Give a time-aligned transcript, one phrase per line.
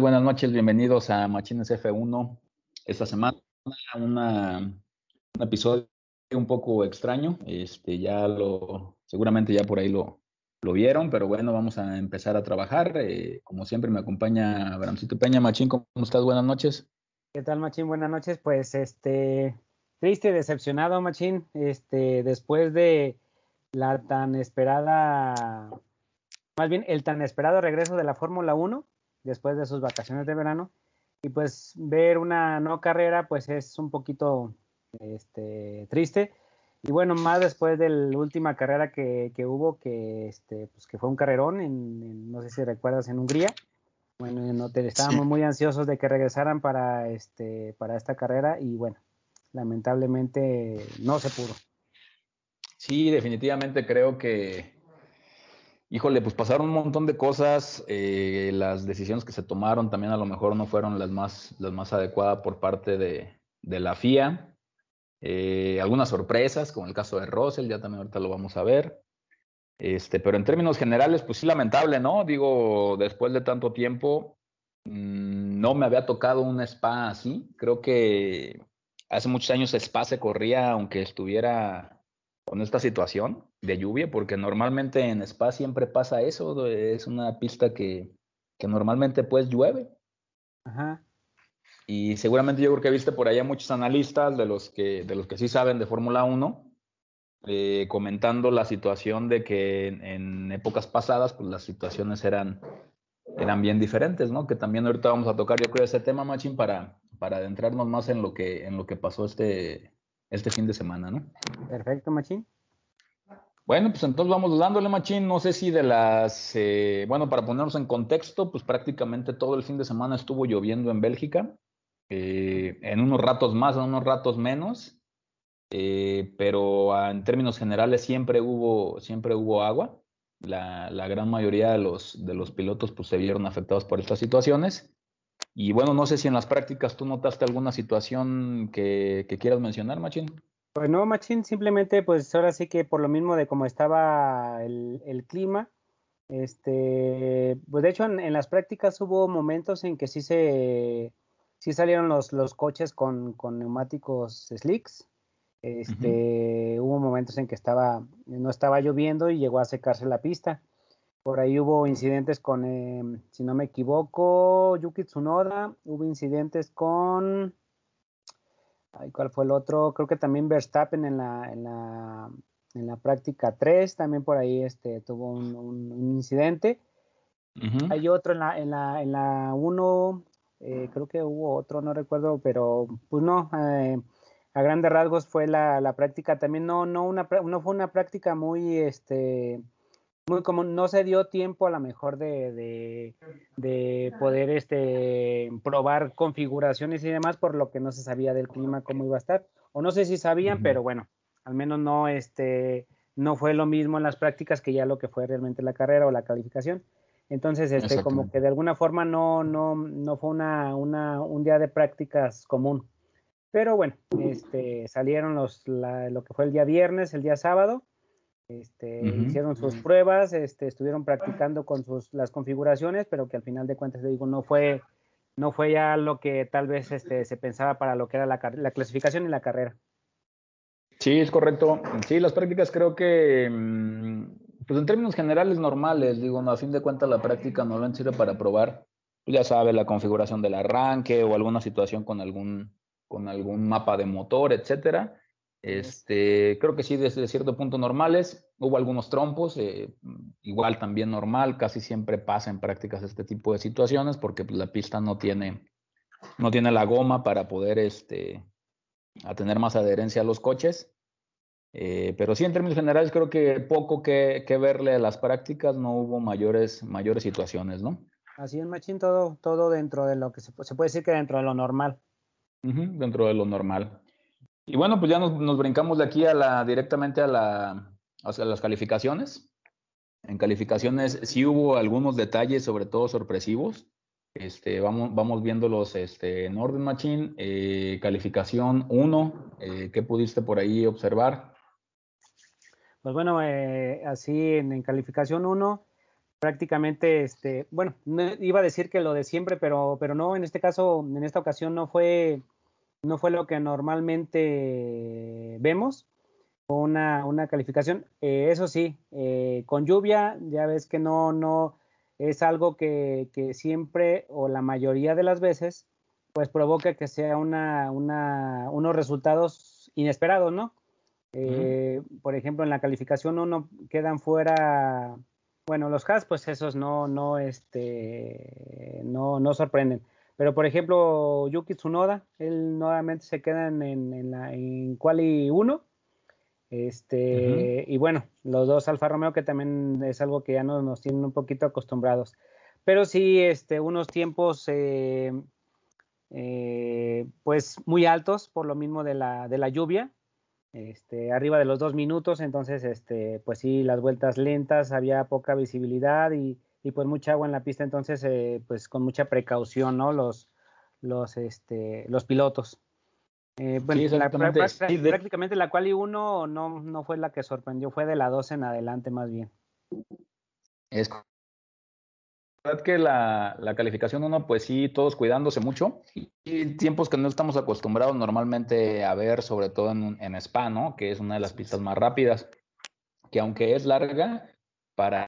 [0.00, 2.36] Buenas noches, bienvenidos a Machines F1.
[2.84, 3.38] Esta semana
[3.94, 5.86] una, un episodio
[6.32, 10.20] un poco extraño, este, ya lo, seguramente ya por ahí lo,
[10.62, 12.96] lo vieron, pero bueno, vamos a empezar a trabajar.
[12.96, 15.40] Eh, como siempre me acompaña Abrahamcito Peña.
[15.40, 16.24] Machín, ¿cómo estás?
[16.24, 16.88] Buenas noches.
[17.32, 17.86] ¿Qué tal, Machín?
[17.86, 18.38] Buenas noches.
[18.38, 19.56] Pues, este,
[20.00, 23.16] triste, decepcionado, Machín, este, después de
[23.70, 25.70] la tan esperada,
[26.58, 28.84] más bien el tan esperado regreso de la Fórmula 1,
[29.24, 30.70] después de sus vacaciones de verano,
[31.22, 34.54] y pues ver una no carrera, pues es un poquito
[35.00, 36.32] este, triste.
[36.82, 40.98] Y bueno, más después de la última carrera que, que hubo, que, este, pues que
[40.98, 43.54] fue un carrerón, en, no sé si recuerdas, en Hungría.
[44.18, 48.76] Bueno, en hotel estábamos muy ansiosos de que regresaran para, este, para esta carrera y
[48.76, 48.96] bueno,
[49.52, 51.54] lamentablemente no se pudo.
[52.76, 54.73] Sí, definitivamente creo que,
[55.94, 60.16] híjole, pues pasaron un montón de cosas, eh, las decisiones que se tomaron también a
[60.16, 64.56] lo mejor no fueron las más, las más adecuadas por parte de, de la FIA.
[65.20, 69.04] Eh, algunas sorpresas, como el caso de Russell, ya también ahorita lo vamos a ver.
[69.78, 72.24] Este, pero en términos generales, pues sí, lamentable, ¿no?
[72.24, 74.36] Digo, después de tanto tiempo,
[74.86, 77.48] mmm, no me había tocado un spa así.
[77.56, 78.60] Creo que
[79.10, 82.02] hace muchos años spa se corría, aunque estuviera
[82.44, 86.66] con esta situación de lluvia, porque normalmente en spa siempre pasa eso.
[86.66, 88.10] Es una pista que,
[88.58, 89.88] que normalmente pues llueve.
[90.64, 91.02] Ajá.
[91.86, 95.26] Y seguramente yo creo que viste por allá muchos analistas de los que, de los
[95.26, 96.64] que sí saben de Fórmula 1,
[97.46, 102.60] eh, comentando la situación de que en, en, épocas pasadas, pues las situaciones eran,
[103.36, 104.46] eran bien diferentes, ¿no?
[104.46, 108.08] Que también ahorita vamos a tocar, yo creo, ese tema, Machín, para, para adentrarnos más
[108.08, 109.92] en lo que, en lo que pasó este,
[110.30, 111.22] este fin de semana, ¿no?
[111.68, 112.46] Perfecto, Machín.
[113.66, 115.26] Bueno, pues entonces vamos dándole, Machín.
[115.26, 119.62] No sé si de las, eh, bueno, para ponernos en contexto, pues prácticamente todo el
[119.62, 121.56] fin de semana estuvo lloviendo en Bélgica
[122.10, 124.98] eh, en unos ratos más, en unos ratos menos,
[125.70, 129.98] eh, pero en términos generales siempre hubo, siempre hubo agua.
[130.40, 134.18] La, la, gran mayoría de los, de los pilotos pues, se vieron afectados por estas
[134.18, 134.94] situaciones.
[135.54, 139.60] Y bueno, no sé si en las prácticas tú notaste alguna situación que, que quieras
[139.60, 140.26] mencionar, Machín.
[140.74, 145.00] Pues no, Machín, simplemente pues ahora sí que por lo mismo de cómo estaba el,
[145.06, 145.70] el clima,
[146.28, 151.12] este, pues de hecho en, en, las prácticas hubo momentos en que sí se,
[151.58, 155.08] sí salieron los, los coches con, con neumáticos slicks.
[155.62, 156.86] Este, uh -huh.
[156.86, 160.60] Hubo momentos en que estaba, no estaba lloviendo y llegó a secarse la pista.
[161.22, 165.74] Por ahí hubo incidentes con, eh, si no me equivoco, Yuki Tsunoda.
[165.84, 167.54] Hubo incidentes con,
[168.98, 169.92] ay, ¿cuál fue el otro?
[169.92, 172.30] Creo que también Verstappen en la, en la,
[172.74, 176.80] en la práctica 3, también por ahí este, tuvo un, un, un incidente.
[177.56, 177.92] Uh -huh.
[177.92, 180.24] Hay otro en la, en la, en la 1,
[180.60, 184.00] eh, creo que hubo otro, no recuerdo, pero pues no, eh,
[184.54, 188.34] a grandes rasgos fue la, la, práctica también, no, no, una, no fue una práctica
[188.34, 189.60] muy, este,
[190.26, 193.14] muy como, no se dio tiempo a lo mejor de, de,
[193.56, 198.80] de, poder, este, probar configuraciones y demás, por lo que no se sabía del clima,
[198.80, 200.62] cómo iba a estar, o no sé si sabían, uh -huh.
[200.62, 201.08] pero bueno,
[201.44, 202.86] al menos no, este,
[203.16, 206.06] no fue lo mismo en las prácticas que ya lo que fue realmente la carrera
[206.06, 206.82] o la calificación.
[207.28, 211.58] Entonces, este, como que de alguna forma no, no, no fue una, una, un día
[211.58, 212.86] de prácticas común.
[213.50, 217.82] Pero bueno, este, salieron los, la, lo que fue el día viernes, el día sábado,
[218.48, 219.26] este, uh -huh.
[219.26, 223.76] hicieron sus pruebas, este, estuvieron practicando con sus, las configuraciones, pero que al final de
[223.76, 224.82] cuentas, digo, no fue,
[225.36, 228.40] no fue ya lo que tal vez este, se pensaba para lo que era la,
[228.54, 229.76] la clasificación y la carrera.
[231.00, 231.82] Sí, es correcto.
[232.06, 236.72] Sí, las prácticas creo que mmm pues en términos generales normales, digo, no, a fin
[236.72, 238.86] de cuentas la práctica normalmente sirve para probar,
[239.26, 242.72] ya sabes, la configuración del arranque o alguna situación con algún,
[243.08, 245.20] con algún mapa de motor, etcétera.
[245.66, 248.46] Este, creo que sí, desde cierto punto normales.
[248.58, 249.96] Hubo algunos trompos, eh,
[250.42, 254.66] igual también normal, casi siempre pasa en prácticas este tipo de situaciones porque pues, la
[254.66, 255.66] pista no tiene,
[256.36, 258.44] no tiene la goma para poder este,
[259.24, 260.92] a tener más adherencia a los coches.
[261.72, 265.74] Eh, pero sí, en términos generales, creo que poco que, que, verle a las prácticas,
[265.76, 268.04] no hubo mayores, mayores situaciones, ¿no?
[268.36, 271.38] Así es, Machín, todo, todo dentro de lo que se, se, puede decir que dentro
[271.38, 271.98] de lo normal.
[272.62, 274.03] Uh -huh, dentro de lo normal.
[274.66, 278.44] Y bueno, pues ya nos, nos, brincamos de aquí a la, directamente a, la, a
[278.44, 279.50] las calificaciones.
[280.22, 283.86] En calificaciones sí hubo algunos detalles, sobre todo sorpresivos.
[284.34, 287.34] Este, vamos, vamos viéndolos este, en orden, Machín.
[287.38, 291.54] Eh, calificación 1, eh, ¿qué pudiste por ahí observar?
[293.00, 295.86] Pues bueno, eh, así en, calificación 1,
[296.40, 297.94] prácticamente, este, bueno,
[298.40, 301.38] iba a decir que lo de siempre, pero, pero no, en este caso, en esta
[301.38, 302.42] ocasión no fue,
[303.04, 306.06] no fue lo que normalmente vemos,
[306.66, 308.06] una, una calificación.
[308.20, 311.78] Eh, eso sí, eh, con lluvia, ya ves que no, no,
[312.18, 315.86] es algo que, que, siempre o la mayoría de las veces,
[316.32, 320.72] pues provoca que sea una, una, unos resultados inesperados, ¿no?
[321.32, 325.16] Eh, por ejemplo, en la calificación uno quedan fuera
[325.66, 330.02] bueno, los Haas, pues esos no, no, este, no, no sorprenden.
[330.36, 335.84] Pero por ejemplo, Yuki Tsunoda, él nuevamente se queda en, en, la, en Quali 1.
[336.70, 341.00] Este, y bueno, los dos Alfa Romeo, que también es algo que ya nos, nos
[341.00, 342.34] tienen un poquito acostumbrados.
[342.84, 345.32] Pero sí, este, unos tiempos eh,
[346.30, 350.10] eh, pues muy altos por lo mismo de la, de la lluvia
[350.74, 355.54] este, arriba de los dos minutos, entonces, este, pues sí, las vueltas lentas, había poca
[355.54, 356.58] visibilidad y,
[356.92, 360.12] pues mucha agua en la pista, entonces, eh, pues con mucha precaución, ¿no?
[360.12, 360.48] Los,
[361.00, 362.78] los, este, los pilotos.
[363.56, 368.16] Eh, bueno, prácticamente la cual y uno no, no fue la que sorprendió, fue de
[368.16, 369.50] la 12 en adelante más bien.
[370.90, 371.08] Es
[372.64, 376.02] verdad que la, calificación uno, pues sí, todos cuidándose mucho.
[376.44, 380.96] Y tiempos que no estamos acostumbrados normalmente a ver, sobre todo en, en Spa, ¿no?
[380.96, 382.48] Que es una de las pistas más rápidas.
[383.30, 384.48] Que aunque es larga,
[384.94, 385.26] para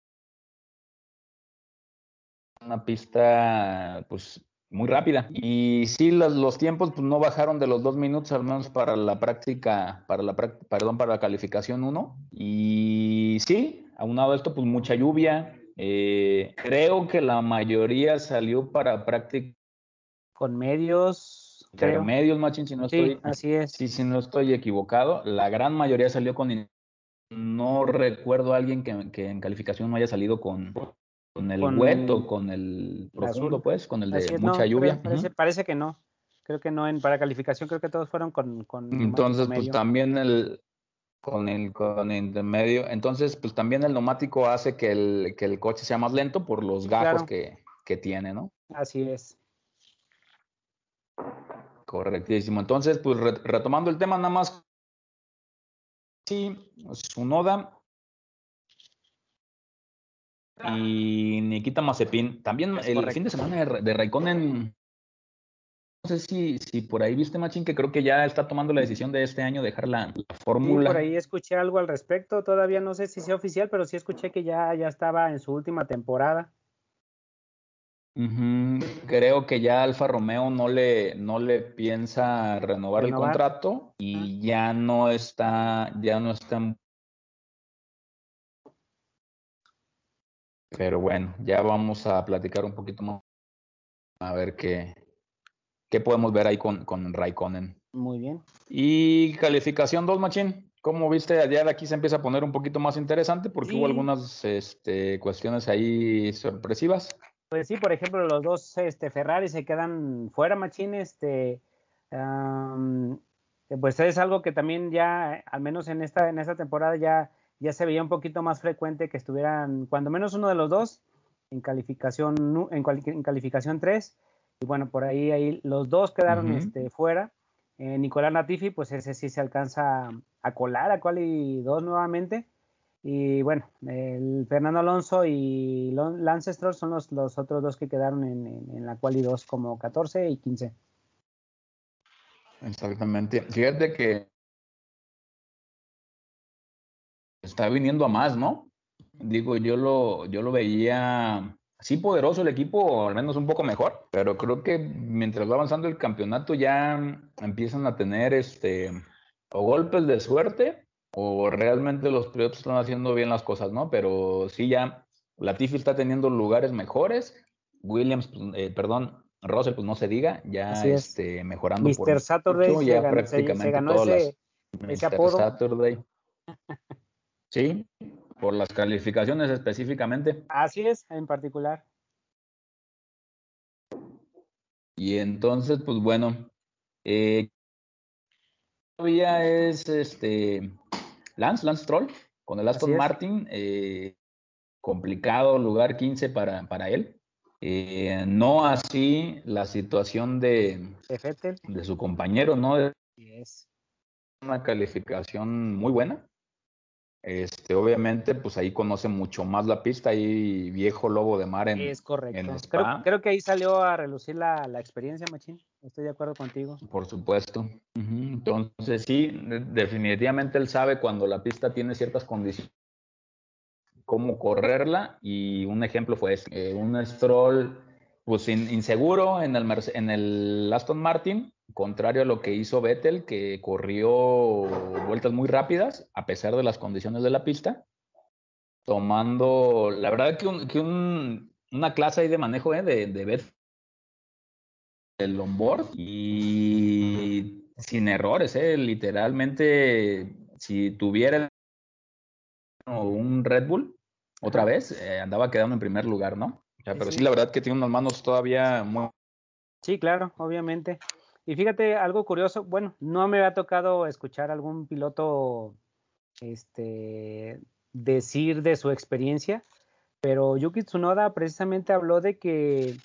[2.67, 5.29] una pista, pues muy rápida.
[5.33, 8.97] Y sí, los, los, tiempos pues, no bajaron de los dos minutos, al menos para
[8.97, 12.17] la práctica, para la, perdón, para la calificación 1.
[12.33, 19.05] Y sí, aunado a esto, pues mucha lluvia, eh, creo que la mayoría salió para
[19.05, 19.57] práctica.
[20.33, 21.67] Con medios.
[21.77, 22.05] Creo.
[22.05, 23.19] medios, Machín, si no estoy.
[23.23, 23.73] Así es.
[23.73, 25.23] Sí, si no estoy equivocado.
[25.25, 26.69] La gran mayoría salió con.
[27.31, 28.91] No recuerdo a alguien que,
[29.31, 30.75] en calificación no haya salido con,
[31.37, 35.03] con el con con el profundo, pues, con el de mucha lluvia.
[35.37, 35.99] Parece, que no.
[36.43, 38.65] Creo que no, en para calificación creo que todos fueron con...
[38.65, 40.63] con Entonces, pues también el,
[41.21, 42.89] con el, con el medio.
[42.89, 46.65] Entonces, pues también el neumático hace que el, que el coche sea más lento por
[46.65, 48.53] los gajos que, que, tiene, ¿no?
[48.73, 49.37] Así es.
[51.85, 52.61] Correctísimo.
[52.61, 54.65] Entonces, pues retomando el tema, nada más.
[56.27, 56.57] Sí,
[56.93, 57.76] su noda.
[60.65, 62.43] Y Nikita Mazepin.
[62.43, 64.75] También el fin de semana de, de Raikkonen
[66.07, 68.81] no sé si, si por ahí viste, Machín, que creo que ya está tomando la
[68.81, 70.15] decisión de este año dejar la,
[70.45, 70.91] fórmula.
[70.91, 74.31] por ahí escuché algo al respecto, todavía no sé si sea oficial, pero sí escuché
[74.31, 76.53] que ya, ya estaba en su última temporada.
[79.07, 84.73] Creo que ya Alfa Romeo no le, no le piensa renovar, el contrato y ya
[84.73, 86.77] no está, ya no está.
[90.71, 93.21] Pero bueno, ya vamos a platicar un poquito más.
[94.19, 94.95] A ver qué,
[95.89, 97.81] ¿Qué podemos ver ahí con, con Raikkonen?
[97.93, 98.43] Muy bien.
[98.69, 100.71] Y calificación 2, Machín.
[100.83, 101.37] ¿Cómo viste?
[101.37, 105.19] Ya de aquí se empieza a poner un poquito más interesante porque hubo algunas este,
[105.19, 107.09] cuestiones ahí sorpresivas.
[107.49, 110.95] Pues sí, por ejemplo, los dos este, Ferrari se quedan fuera, Machín.
[110.95, 111.61] Este,
[113.81, 117.73] pues es algo que también ya, al menos en esta, en esta temporada, ya, ya
[117.73, 121.03] se veía un poquito más frecuente que estuvieran, cuando menos uno de los dos,
[121.51, 124.17] en calificación, en, en calificación 3
[124.61, 127.33] y bueno, por ahí, ahí los dos quedaron este, fuera.
[127.79, 130.09] Eh, Nicolás Latifi, pues ese sí se alcanza
[130.43, 132.49] a colar a Quali 2 nuevamente.
[133.03, 138.25] Y bueno, el Fernando Alonso y Lance Stroll son los, los otros dos que quedaron
[138.25, 140.73] en, en, la Quali 2 como 14 y 15.
[142.63, 143.43] Exactamente.
[143.43, 144.29] Fíjate que
[147.57, 148.69] está viniendo a más, ¿no?
[149.15, 154.09] Digo, yo lo, yo lo veía sí poderoso el equipo, al menos un poco mejor,
[154.11, 158.91] pero creo que mientras va avanzando el campeonato ya empiezan a tener este
[159.53, 163.89] o golpes de suerte o realmente los pilotos están haciendo bien las cosas, ¿no?
[163.89, 165.07] Pero sí ya
[165.39, 167.35] Latifi está teniendo lugares mejores,
[167.83, 171.97] Williams, eh, perdón, Russell, pues no se diga, ya este, mejorando Mr.
[171.97, 174.37] por Saturday ya prácticamente todas ese,
[175.09, 175.99] las, Saturday.
[177.57, 177.87] Sí,
[178.39, 180.45] por las calificaciones específicamente.
[180.49, 181.85] Así es, en particular.
[184.99, 186.51] Y entonces, pues bueno,
[187.05, 187.49] eh,
[188.97, 190.71] todavía es este
[191.37, 192.09] Lance, Lance Troll,
[192.45, 194.17] con el Aston Martin, eh,
[194.83, 197.19] complicado lugar 15 para, para él.
[197.63, 200.95] Eh, no así la situación de,
[201.63, 202.77] de, su compañero, ¿no?
[203.17, 203.67] Es
[204.43, 206.27] una calificación muy buena.
[207.27, 211.81] Este, obviamente, pues ahí conoce mucho más la pista, ahí viejo lobo de mar en
[211.81, 212.57] Es correcto.
[213.03, 215.61] creo, que ahí salió a relucir la, experiencia, Machín.
[215.83, 216.79] Estoy de acuerdo contigo.
[216.89, 217.69] Por supuesto.
[217.97, 219.37] Entonces, sí,
[219.73, 222.73] definitivamente él sabe cuando la pista tiene ciertas condiciones,
[224.05, 225.19] cómo correrla.
[225.21, 227.77] Y un ejemplo fue ese, un stroll
[228.25, 233.61] pues inseguro en el, en el Aston Martin, contrario a lo que hizo Vettel, que
[233.61, 234.09] corrió
[235.07, 237.87] vueltas muy rápidas a pesar de las condiciones de la pista,
[238.85, 242.83] tomando, la verdad que, que una clase ahí de manejo ¿eh?
[242.83, 243.53] de, de Vettel,
[245.19, 248.77] el onboard y sin errores, ¿eh?
[248.77, 251.49] literalmente, si tuviera
[252.87, 253.97] un Red Bull
[254.41, 256.63] otra vez, eh, andaba quedando en primer lugar, ¿no?
[256.85, 257.21] pero sí.
[257.21, 259.09] la verdad que tiene unas manos todavía muy...
[259.83, 260.99] Sí, claro, obviamente.
[261.47, 265.75] Y fíjate, algo curioso, bueno, no me ha tocado escuchar algún piloto
[266.41, 267.61] este,
[267.93, 269.65] decir de su experiencia,
[270.21, 272.97] pero Yuki Tsunoda precisamente habló de que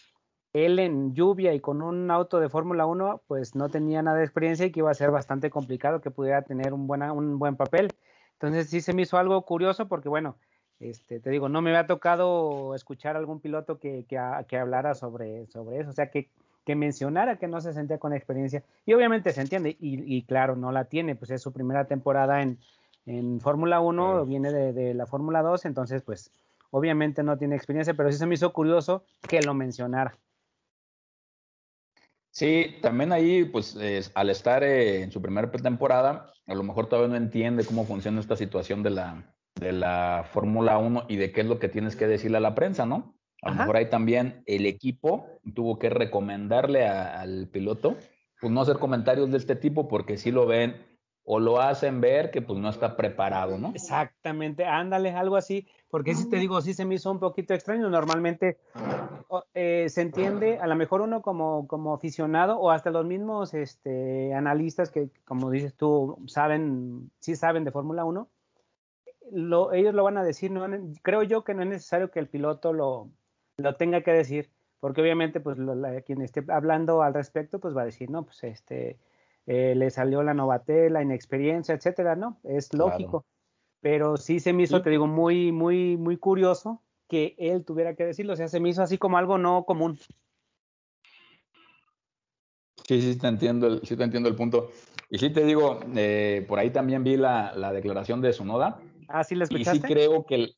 [0.54, 4.26] él en lluvia y con un auto de Fórmula 1, pues no tenía nada de
[4.26, 7.56] experiencia y que iba a ser bastante complicado que pudiera tener un, buena, un buen
[7.56, 7.90] papel.
[8.34, 10.36] Entonces sí se me hizo algo curioso porque, bueno,
[10.80, 14.18] este, te digo, no me había tocado escuchar algún piloto que, que,
[14.58, 16.30] hablara sobre, sobre eso, o sea, que,
[16.66, 18.64] que, mencionara que no se sentía con experiencia.
[18.86, 22.60] Y obviamente se entiende, y, claro, no la tiene, pues es su primera temporada en,
[23.06, 26.32] en Fórmula 1, viene de, de la Fórmula 2, entonces, pues
[26.72, 30.18] obviamente no tiene experiencia, pero sí se me hizo curioso que lo mencionara.
[32.32, 33.78] Sí, también ahí, pues
[34.16, 38.22] al estar eh, en su primera temporada, a lo mejor todavía no entiende cómo funciona
[38.22, 41.98] esta situación de la, de la Fórmula 1 y de qué es lo que tienes
[41.98, 43.16] que decirle a la prensa, ¿no?
[43.42, 47.98] A lo mejor ahí también el equipo tuvo que recomendarle al piloto,
[48.40, 50.76] pues no hacer comentarios de este tipo porque si lo ven
[51.24, 53.72] o lo hacen ver que pues no está preparado, ¿no?
[53.74, 57.90] Exactamente, ándale, algo así, porque si te digo, sí se me hizo un poquito extraño,
[57.90, 58.58] normalmente
[59.54, 64.34] eh, se entiende, a lo mejor uno como, como aficionado o hasta los mismos este,
[64.34, 68.28] analistas que, como dices tú, saben, sí saben de Fórmula 1,
[69.74, 70.66] ellos lo van a decir, no,
[71.04, 73.10] creo yo que no es necesario que el piloto lo,
[73.62, 74.50] lo tenga que decir,
[74.80, 75.58] porque obviamente pues
[76.06, 78.98] quien esté hablando al respecto pues va a decir, no, pues este,
[79.48, 82.40] eh, le salió la novatela, inexperiencia, etcétera, ¿no?
[82.44, 83.26] Es lógico.
[83.82, 88.06] Pero sí se me hizo, te digo, muy, muy, muy curioso que él tuviera que
[88.06, 89.98] decirlo, o sea, se me hizo así como algo no común.
[92.88, 94.70] Sí, sí te entiendo el, sí te entiendo el punto.
[95.10, 98.80] Y sí te digo, eh, por ahí también vi la, la declaración de Sunoda,
[99.12, 99.78] Ah, sí la escuchaste.
[99.78, 100.54] Y sí creo que,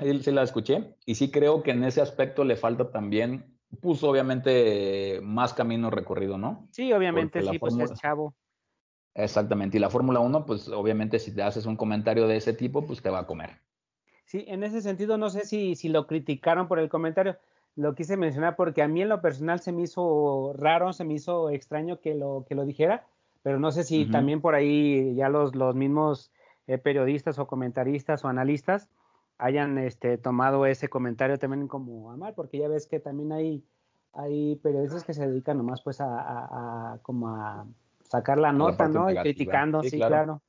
[0.00, 4.08] él sí la escuché, y sí creo que en ese aspecto le falta también, puso
[4.08, 6.68] obviamente más camino recorrido, ¿no?
[6.70, 8.34] Sí, obviamente, sí, pues es chavo.
[9.14, 12.86] Exactamente, y la Fórmula 1, pues obviamente si te haces un comentario de ese tipo,
[12.86, 13.50] pues te va a comer.
[14.26, 17.36] Sí, en ese sentido no sé si, si lo criticaron por el comentario,
[17.76, 21.14] lo quise mencionar porque a mí en lo personal se me hizo raro, se me
[21.14, 23.06] hizo extraño que lo, que lo dijera,
[23.42, 26.32] pero no sé si también por ahí ya los, los mismos
[26.66, 28.88] eh, periodistas o comentaristas o analistas
[29.38, 33.64] hayan este, tomado ese comentario también como a mal, porque ya ves que también hay,
[34.12, 37.66] hay periodistas que se dedican nomás pues a, como a
[38.02, 39.10] sacar la nota, ¿no?
[39.10, 40.42] Y criticando, sí, claro.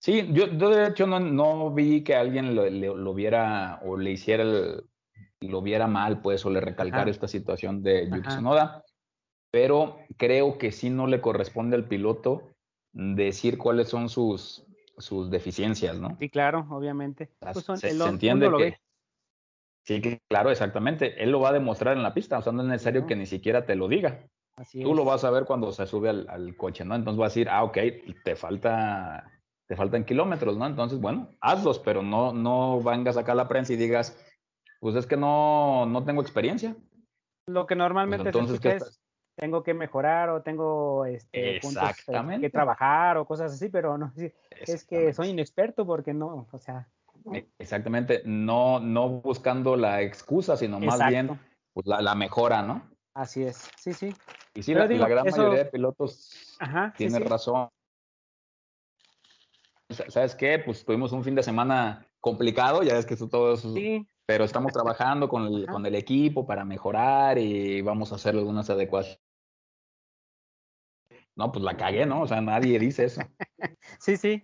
[0.00, 4.44] Sí, yo, de hecho no, no vi que alguien lo, lo, viera o le hiciera
[4.44, 4.84] el,
[5.40, 8.84] lo viera mal, pues, o le recalcara esta situación de Yuki Tsunoda,
[9.50, 12.50] pero creo que sí no le corresponde al piloto
[12.92, 14.67] decir cuáles son sus,
[14.98, 16.16] sus deficiencias, ¿no?
[16.18, 17.30] Sí, claro, obviamente.
[17.40, 18.78] Pues se, entiende que...
[19.84, 21.22] Sí, claro, exactamente.
[21.22, 23.26] Él lo va a demostrar en la pista, o sea, no es necesario que ni
[23.26, 24.28] siquiera te lo diga.
[24.56, 26.94] Así Tú lo vas a ver cuando se sube al, coche, ¿no?
[26.94, 27.78] Entonces va a decir, ah, ok,
[28.24, 29.30] te falta,
[29.66, 30.66] te faltan kilómetros, ¿no?
[30.66, 34.18] Entonces, bueno, hazlos, pero no, no vengas acá a la prensa y digas,
[34.80, 36.76] pues es que no, no tengo experiencia.
[37.46, 38.97] Lo que normalmente pues entonces, es,
[39.38, 41.90] tengo que mejorar o tengo este, puntos
[42.40, 44.12] que trabajar o cosas así, pero no,
[44.50, 46.88] es que soy inexperto porque no, o sea.
[47.32, 51.38] E, exactamente, no, no buscando la excusa, sino más bien
[51.72, 52.90] pues, la, mejora, ¿no?
[53.14, 54.12] Así es, sí, sí.
[54.54, 56.58] Y sí, la, gran mayoría de pilotos
[56.96, 57.68] tiene razón.
[60.08, 60.58] ¿Sabes qué?
[60.58, 64.06] Pues tuvimos un fin de semana complicado, ya ves que eso todo Sí.
[64.26, 68.68] Pero estamos trabajando con el, con el equipo para mejorar y vamos a hacer algunas
[68.68, 69.27] adecuaciones
[71.38, 72.22] no, pues la cagué, ¿no?
[72.22, 73.22] O sea, nadie dice eso.
[74.00, 74.42] sí, sí.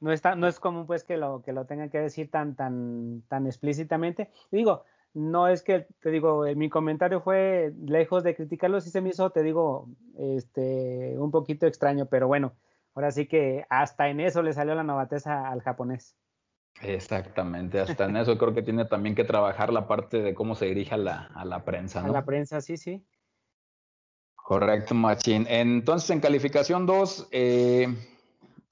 [0.00, 3.22] No, está, no es común pues que lo, que lo tengan que decir tan, tan,
[3.28, 4.32] tan explícitamente.
[4.50, 4.84] digo,
[5.14, 9.30] no es que, te digo, mi comentario fue lejos de criticarlo, sí se me hizo,
[9.30, 12.56] te digo, este, un poquito extraño, pero bueno,
[12.94, 16.16] ahora sí que hasta en eso le salió la novateza al japonés.
[16.80, 20.66] Exactamente, hasta en eso creo que tiene también que trabajar la parte de cómo se
[20.66, 22.08] dirige a la, a la prensa, ¿no?
[22.08, 23.06] A la prensa, sí, sí.
[24.42, 25.46] Correcto, Machín.
[25.48, 27.88] Entonces, en calificación 2, eh,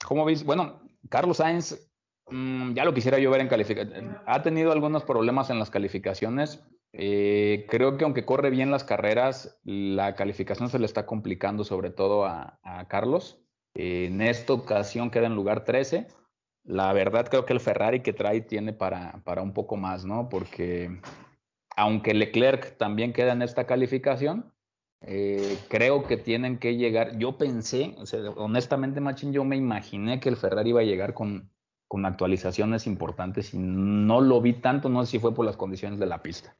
[0.05, 0.45] ¿cómo ves?
[0.45, 1.89] Bueno, Carlos Sainz,
[2.29, 4.19] mm, ya lo quisiera yo ver en calificación.
[4.27, 6.62] Ha tenido algunos problemas en las calificaciones.
[6.93, 11.91] Eh, creo que aunque corre bien las carreras, la calificación se le está complicando sobre
[11.91, 12.59] todo a,
[12.89, 13.39] Carlos.
[13.75, 16.09] en esta ocasión queda en lugar 13.
[16.65, 20.29] La verdad creo que el Ferrari que trae tiene para, para un poco más, ¿no?
[20.29, 21.00] Porque
[21.77, 24.53] aunque Leclerc también queda en esta calificación,
[25.02, 27.16] eh, creo que tienen que llegar.
[27.19, 27.97] Yo pensé,
[28.37, 31.50] honestamente, Machín, yo me imaginé que el Ferrari iba a llegar con,
[31.88, 35.99] con actualizaciones importantes y no lo vi tanto, no sé si fue por las condiciones
[35.99, 36.57] de la pista.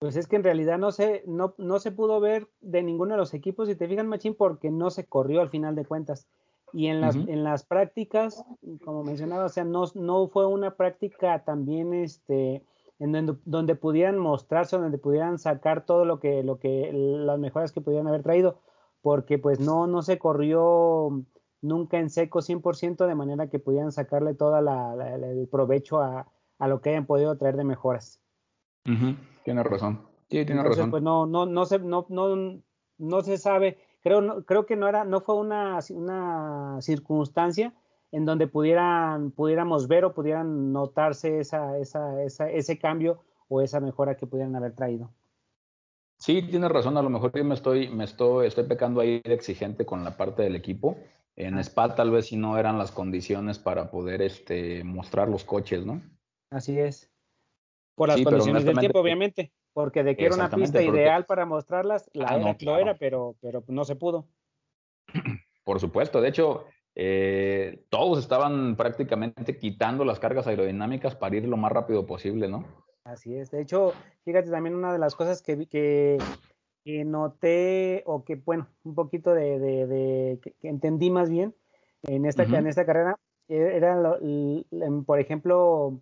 [0.00, 3.18] Pues es que en realidad no se, no, no se pudo ver de ninguno de
[3.18, 6.28] los equipos, si te fijas, Machín, porque no se corrió al final de cuentas.
[6.72, 8.44] Y en las, en las prácticas,
[8.84, 12.62] como mencionaba, o sea, no, no fue una práctica también este,
[12.98, 17.72] en donde, donde, pudieran mostrarse, donde pudieran sacar todo lo que, lo que, las mejoras
[17.72, 18.60] que pudieran haber traído,
[19.02, 21.24] porque pues no, no se corrió
[21.60, 26.28] nunca en seco 100% de manera que pudieran sacarle todo el provecho a,
[26.58, 28.20] a, lo que hayan podido traer de mejoras.
[29.44, 30.06] Tiene razón.
[30.30, 30.90] Sí, tiene razón.
[30.90, 32.60] Pues no, no, no se, no, no,
[32.98, 33.78] no se sabe.
[34.02, 37.74] Creo, creo que no era, no fue una, una circunstancia
[38.12, 43.80] en donde pudieran, pudiéramos ver o pudieran notarse esa, esa, esa, ese cambio o esa
[43.80, 45.10] mejora que pudieran haber traído.
[46.18, 49.34] Sí, tienes razón, a lo mejor yo me estoy, me estoy, estoy pecando ahí de
[49.34, 50.96] exigente con la parte del equipo.
[51.36, 51.60] En ah.
[51.60, 56.02] Spa tal vez si no eran las condiciones para poder este, mostrar los coches, ¿no?
[56.50, 57.08] Así es.
[57.94, 59.52] Por las condiciones del tiempo, obviamente.
[59.72, 63.62] Porque de que era una pista ideal para mostrarlas, la ah, lo era, pero, pero
[63.68, 64.26] no se pudo.
[65.62, 66.64] Por supuesto, de hecho,
[67.00, 72.64] eh, todos estaban prácticamente quitando las cargas aerodinámicas para ir lo más rápido posible, ¿no?
[73.04, 73.52] Así es.
[73.52, 73.92] De hecho,
[74.24, 76.18] fíjate también una de las cosas que, que,
[76.84, 81.54] que noté o que, bueno, un poquito de, de, que, entendí más bien
[82.02, 83.96] en esta, en esta carrera, e, era,
[85.06, 86.00] por ejemplo,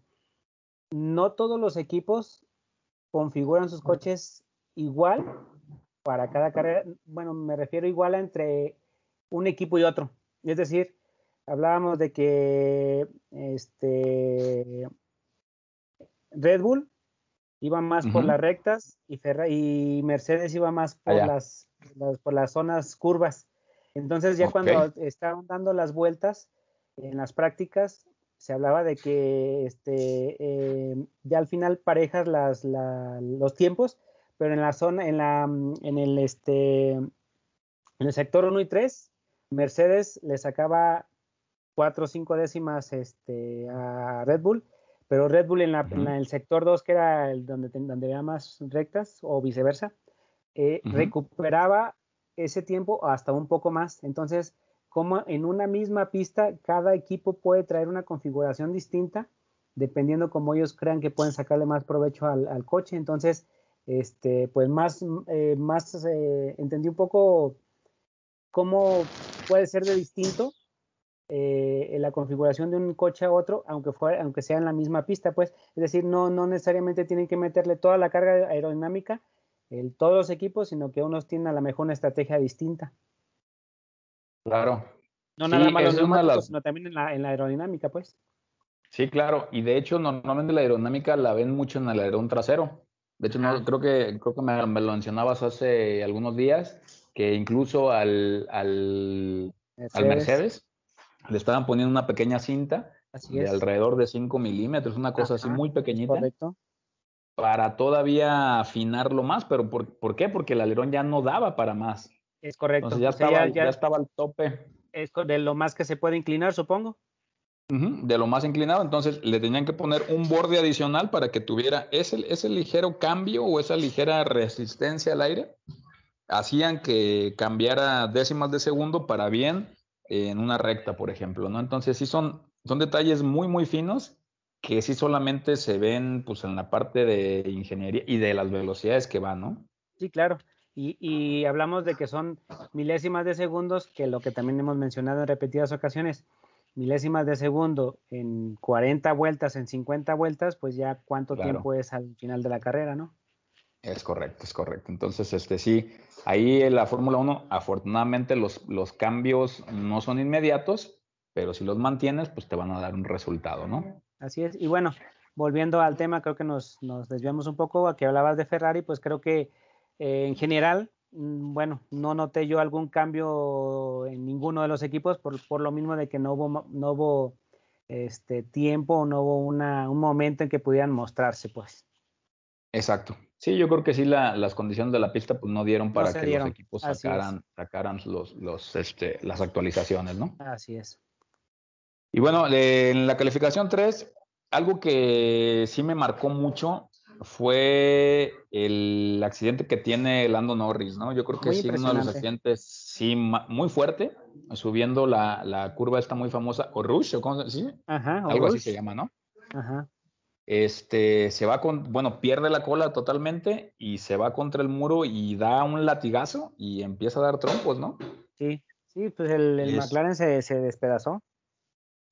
[0.90, 2.42] no todos los equipos
[3.11, 5.26] configuran sus coches igual
[6.02, 6.85] para cada carrera.
[7.04, 8.78] Bueno, me refiero igual entre
[9.28, 10.11] un equipo y otro.
[10.50, 10.96] Es decir,
[11.46, 14.88] hablábamos de que este
[16.30, 16.88] Red Bull
[17.61, 21.68] iba más por las rectas y, y Mercedes iba más por las,
[22.22, 23.48] por las zonas curvas.
[23.94, 26.48] Entonces ya cuando estaban dando las vueltas
[26.96, 28.06] en las prácticas,
[28.37, 33.98] se hablaba de que este, eh, ya al final parejas las, los tiempos,
[34.37, 37.11] pero en la zona, en, la, en, el, este, en
[37.98, 39.12] el sector 1 y 3,
[39.50, 41.06] Mercedes le sacaba
[41.74, 44.64] 4 o 5 décimas este, a Red Bull,
[45.09, 48.22] pero Red Bull en, la, en el sector 2, que era el donde, donde había
[48.22, 49.92] más rectas, o viceversa,
[50.54, 51.96] eh, recuperaba
[52.37, 54.02] ese tiempo hasta un poco más.
[54.02, 54.54] Entonces,
[54.88, 59.28] como en una misma pista cada equipo puede traer una configuración distinta
[59.76, 62.96] dependiendo como ellos crean que pueden sacarle más provecho al, coche.
[62.96, 63.46] Entonces,
[63.87, 67.56] este, pues más, eh, más eh, entendí un poco
[68.56, 69.04] cómo
[69.46, 70.54] puede ser de distinto
[71.28, 75.04] eh, la configuración de un coche a otro, aunque, fuera, aunque sea en la misma
[75.04, 79.20] pista, pues, es decir, no, no necesariamente tienen que meterle toda la carga aerodinámica
[79.68, 82.94] en todos los equipos, sino que unos tienen a lo mejor una estrategia distinta.
[84.42, 84.86] Claro.
[85.36, 88.16] No nada más los sino también en la, aerodinámica, pues.
[88.88, 89.48] Sí, claro.
[89.52, 92.86] Y de hecho, normalmente la aerodinámica la ven mucho en el aerón trasero.
[93.18, 96.80] De hecho, no, creo que, creo que me, lo mencionabas hace algunos días,
[97.16, 99.55] que incluso al, al,
[100.05, 100.66] Mercedes.
[101.31, 102.92] le estaban poniendo una pequeña cinta
[103.31, 106.12] de alrededor de 5 milímetros, una cosa así muy pequeñita.
[106.12, 106.57] Correcto.
[107.35, 110.29] Para todavía afinarlo más, pero ¿por, ¿por qué?
[110.29, 112.11] Porque el alerón ya no daba para más.
[112.42, 112.98] Es correcto.
[112.98, 114.66] ya, estaba, ya, estaba al tope.
[114.92, 116.98] Es de lo más que se puede inclinar, supongo.
[117.68, 121.88] de lo más inclinado, entonces le tenían que poner un borde adicional para que tuviera
[121.92, 125.57] ese, ese ligero cambio o esa ligera resistencia al aire.
[126.28, 129.68] Hacían que cambiara décimas de segundo para bien
[130.08, 131.60] en una recta, por ejemplo, ¿no?
[131.60, 134.16] Entonces sí son, son detalles muy, muy finos
[134.60, 139.06] que sí solamente se ven pues en la parte de ingeniería y de las velocidades
[139.06, 139.64] que van, ¿no?
[139.96, 140.38] Sí, claro.
[140.78, 142.38] Y, hablamos de que son
[142.74, 146.26] milésimas de segundos, que lo que también hemos mencionado en repetidas ocasiones,
[146.74, 152.14] milésimas de segundo en 40 vueltas, en 50 vueltas, pues ya cuánto tiempo es al
[152.16, 153.14] final de la carrera, ¿no?
[153.82, 154.90] Es correcto, es correcto.
[154.90, 155.92] Entonces, este sí,
[156.24, 161.00] ahí en la Fórmula 1, afortunadamente los, los cambios no son inmediatos,
[161.32, 164.02] pero si los mantienes, pues te van a dar un resultado, ¿no?
[164.18, 164.56] Así es.
[164.60, 164.92] Y bueno,
[165.34, 168.82] volviendo al tema, creo que nos, nos desviamos un poco a que hablabas de Ferrari,
[168.82, 169.50] pues creo que
[169.98, 175.18] eh, en general, mm, bueno, no noté yo algún cambio en ninguno de los equipos
[175.18, 177.36] por, por lo mismo de que no hubo, no hubo
[177.88, 181.86] este tiempo, no hubo una, un momento en que pudieran mostrarse, pues.
[182.72, 183.16] Exacto.
[183.38, 186.38] Sí, yo creo que sí las condiciones de la pista pues no dieron para que
[186.38, 190.37] los equipos sacaran, sacaran los, los, este, las actualizaciones, ¿no?
[190.38, 190.99] Así es.
[192.12, 194.12] Y bueno, en la calificación 3,
[194.51, 196.88] algo que sí me marcó mucho
[197.20, 201.12] fue el accidente que tiene Lando Norris, ¿no?
[201.12, 204.16] Yo creo que sí, uno de los accidentes, sí, muy fuerte,
[204.55, 207.70] subiendo la, la curva esta muy famosa, o Rush, o cómo, ¿sí?
[207.87, 209.11] Ajá, Algo así se llama, ¿no?
[209.55, 209.88] Ajá.
[210.46, 215.04] Este, se va con, bueno, pierde la cola totalmente y se va contra el muro
[215.04, 217.98] y da un latigazo y empieza a dar trompos, ¿no?
[218.38, 221.20] Sí, sí, pues el, el McLaren se, se despedazó.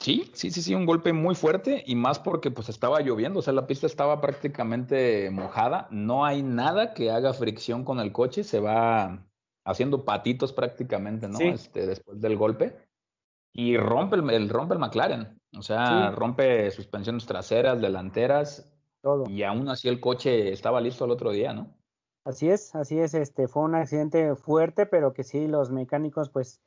[0.01, 3.43] Sí, sí, sí, sí, un golpe muy fuerte y más porque pues estaba lloviendo, o
[3.43, 8.43] sea, la pista estaba prácticamente mojada, no hay nada que haga fricción con el coche,
[8.43, 9.25] se va
[9.65, 11.39] haciendo patitos prácticamente, ¿no?
[11.39, 12.77] Este, después del golpe
[13.55, 19.25] y rompe el, rompe el McLaren, o sea, rompe suspensiones traseras, delanteras, todo.
[19.31, 21.73] Y aún así el coche estaba listo el otro día, ¿no?
[22.25, 26.61] Así es, así es, este fue un accidente fuerte, pero que sí los mecánicos pues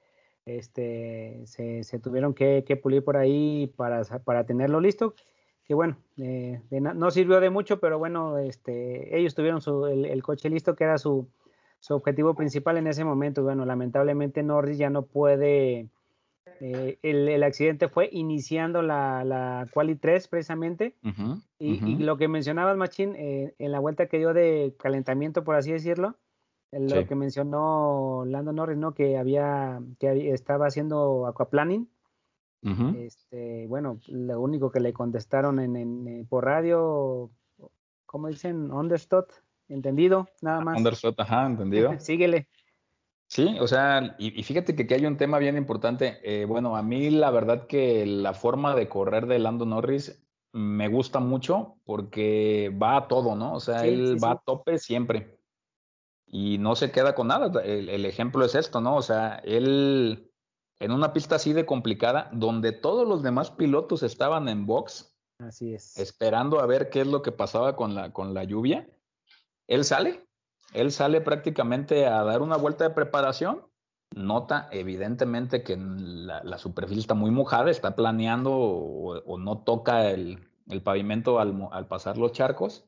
[0.47, 5.13] este, se, tuvieron que, pulir por ahí para, para tenerlo listo.
[5.65, 10.50] Que bueno, eh, no sirvió de mucho, pero bueno, este, ellos tuvieron su, el, coche
[10.50, 11.28] listo, que era su,
[11.82, 13.43] su objetivo principal en ese momento.
[13.43, 15.89] Bueno, lamentablemente Norris ya no puede.
[16.60, 20.95] Eh, el, accidente fue iniciando la, la Quali 3 precisamente.
[21.60, 25.71] y, lo que mencionabas, Machín, eh, en la vuelta que dio de calentamiento, por así
[25.71, 26.15] decirlo,
[26.71, 28.93] lo que mencionó Lando Norris, ¿no?
[28.93, 31.89] Que había, que estaba haciendo aquaplaning.
[32.97, 37.31] este, bueno, lo único que le contestaron en, en, eh, por radio,
[38.05, 38.71] ¿cómo dicen?
[38.71, 39.25] Understood,
[39.69, 40.77] entendido, nada más.
[40.77, 41.91] Understood, ajá, entendido.
[41.99, 42.47] Síguele.
[43.38, 46.19] Sí, o sea, y, fíjate que, que, hay un tema bien importante.
[46.23, 50.88] Eh, bueno, a mí la verdad que la forma de correr de Lando Norris me
[50.88, 53.54] gusta mucho porque va a todo, ¿no?
[53.54, 55.39] O sea, él va a tope siempre
[56.26, 57.62] y no se queda con nada.
[57.62, 58.95] El, ejemplo es esto, ¿no?
[58.95, 60.32] O sea, él
[60.80, 65.76] en una pista así de complicada, donde todos los demás pilotos estaban en box, así
[65.76, 65.95] es.
[65.95, 68.89] esperando a ver qué es lo que pasaba con la, con la lluvia,
[69.67, 70.26] él sale,
[70.73, 73.65] él sale prácticamente a dar una vuelta de preparación.
[74.15, 80.39] Nota evidentemente que la, superficie está muy mojada, está planeando o, no toca el,
[80.84, 82.86] pavimento al, al pasar los charcos.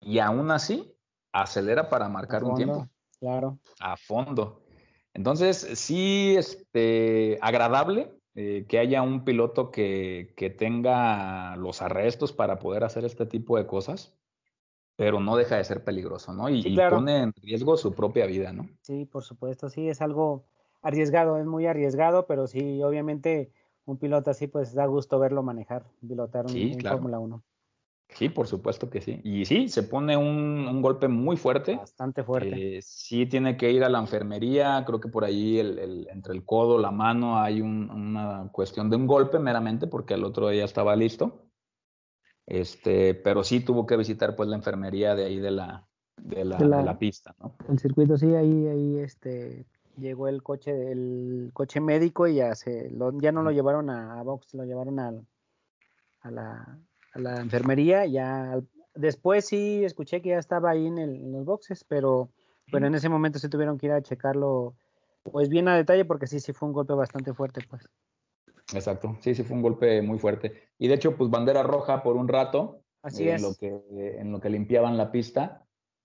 [0.00, 0.94] Y aún así,
[1.32, 2.88] acelera para marcar un tiempo.
[3.18, 3.58] Claro.
[3.80, 4.62] A fondo.
[5.14, 12.60] Entonces, sí, este, agradable eh, que haya un piloto que, que, tenga los arrestos para
[12.60, 14.14] poder hacer este tipo de cosas,
[14.98, 16.48] pero no deja de ser peligroso, ¿no?
[16.48, 18.68] Y, pone en riesgo su propia vida, ¿no?
[18.82, 20.44] Sí, por supuesto, sí, es algo
[20.82, 23.52] arriesgado, es muy arriesgado, pero sí, obviamente
[23.84, 27.44] un piloto así, pues da gusto verlo manejar, pilotar un, Fórmula 1.
[28.08, 29.20] Sí, por supuesto que sí.
[29.22, 31.76] Y sí, se pone un, golpe muy fuerte.
[31.76, 32.78] Bastante fuerte.
[32.78, 36.44] Eh, sí tiene que ir a la enfermería, creo que por ahí el, entre el
[36.44, 40.96] codo, la mano, hay una cuestión de un golpe meramente porque el otro día estaba
[40.96, 41.47] listo.
[42.50, 46.98] Este, pero sí tuvo que visitar pues la enfermería de ahí de la, de la,
[46.98, 47.54] pista, ¿no?
[47.68, 49.66] El circuito sí, ahí, ahí este,
[49.98, 54.22] llegó el coche, el coche médico y ya se, ya no lo llevaron a, a
[54.22, 55.12] box, lo llevaron a
[56.30, 56.78] la
[57.18, 58.60] la enfermería, ya
[58.94, 62.30] después sí escuché que ya estaba ahí en, los boxes, pero,
[62.70, 64.74] pero en ese momento se tuvieron que ir a checarlo
[65.22, 67.88] pues bien a detalle porque sí, sí fue un golpe bastante fuerte, pues.
[68.72, 70.70] Exacto, sí, sí fue un golpe muy fuerte.
[70.78, 72.82] Y de hecho, pues bandera roja por un rato.
[73.02, 73.68] Así en Lo que,
[74.18, 75.64] en lo que limpiaban la pista.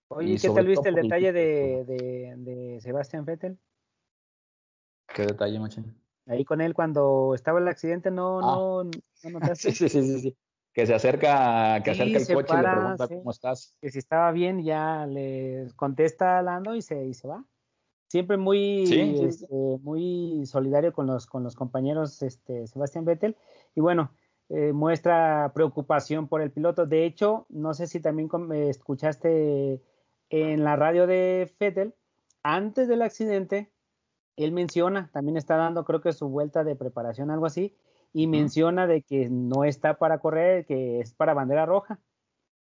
[0.10, 3.58] Oye, ¿qué tal viste el detalle de, de, de Sebastián Vettel?
[5.08, 5.96] ¿Qué detalle, Machín?
[6.28, 8.42] Ahí con él cuando estaba el accidente, ¿no, ah.
[8.42, 9.72] no, no notaste?
[9.72, 10.38] sí, sí, sí, sí
[10.74, 13.78] que se acerca, que acerca el coche y le pregunta cómo estás.
[13.80, 17.46] Que si estaba bien, ya le contesta Lando y se, y se va.
[18.14, 18.84] Siempre muy,
[19.24, 19.48] este,
[19.82, 23.36] muy solidario con los, con los compañeros este, Sebastián Vettel.
[23.74, 24.12] Y bueno,
[24.50, 26.86] eh, muestra preocupación por el piloto.
[26.86, 29.82] De hecho, no sé si también escuchaste
[30.30, 31.96] en la radio de Vettel,
[32.44, 33.72] antes del accidente,
[34.36, 37.76] él menciona, también está dando creo que su vuelta de preparación, algo así,
[38.14, 42.00] y menciona de que no está para correr, que es para bandera roja.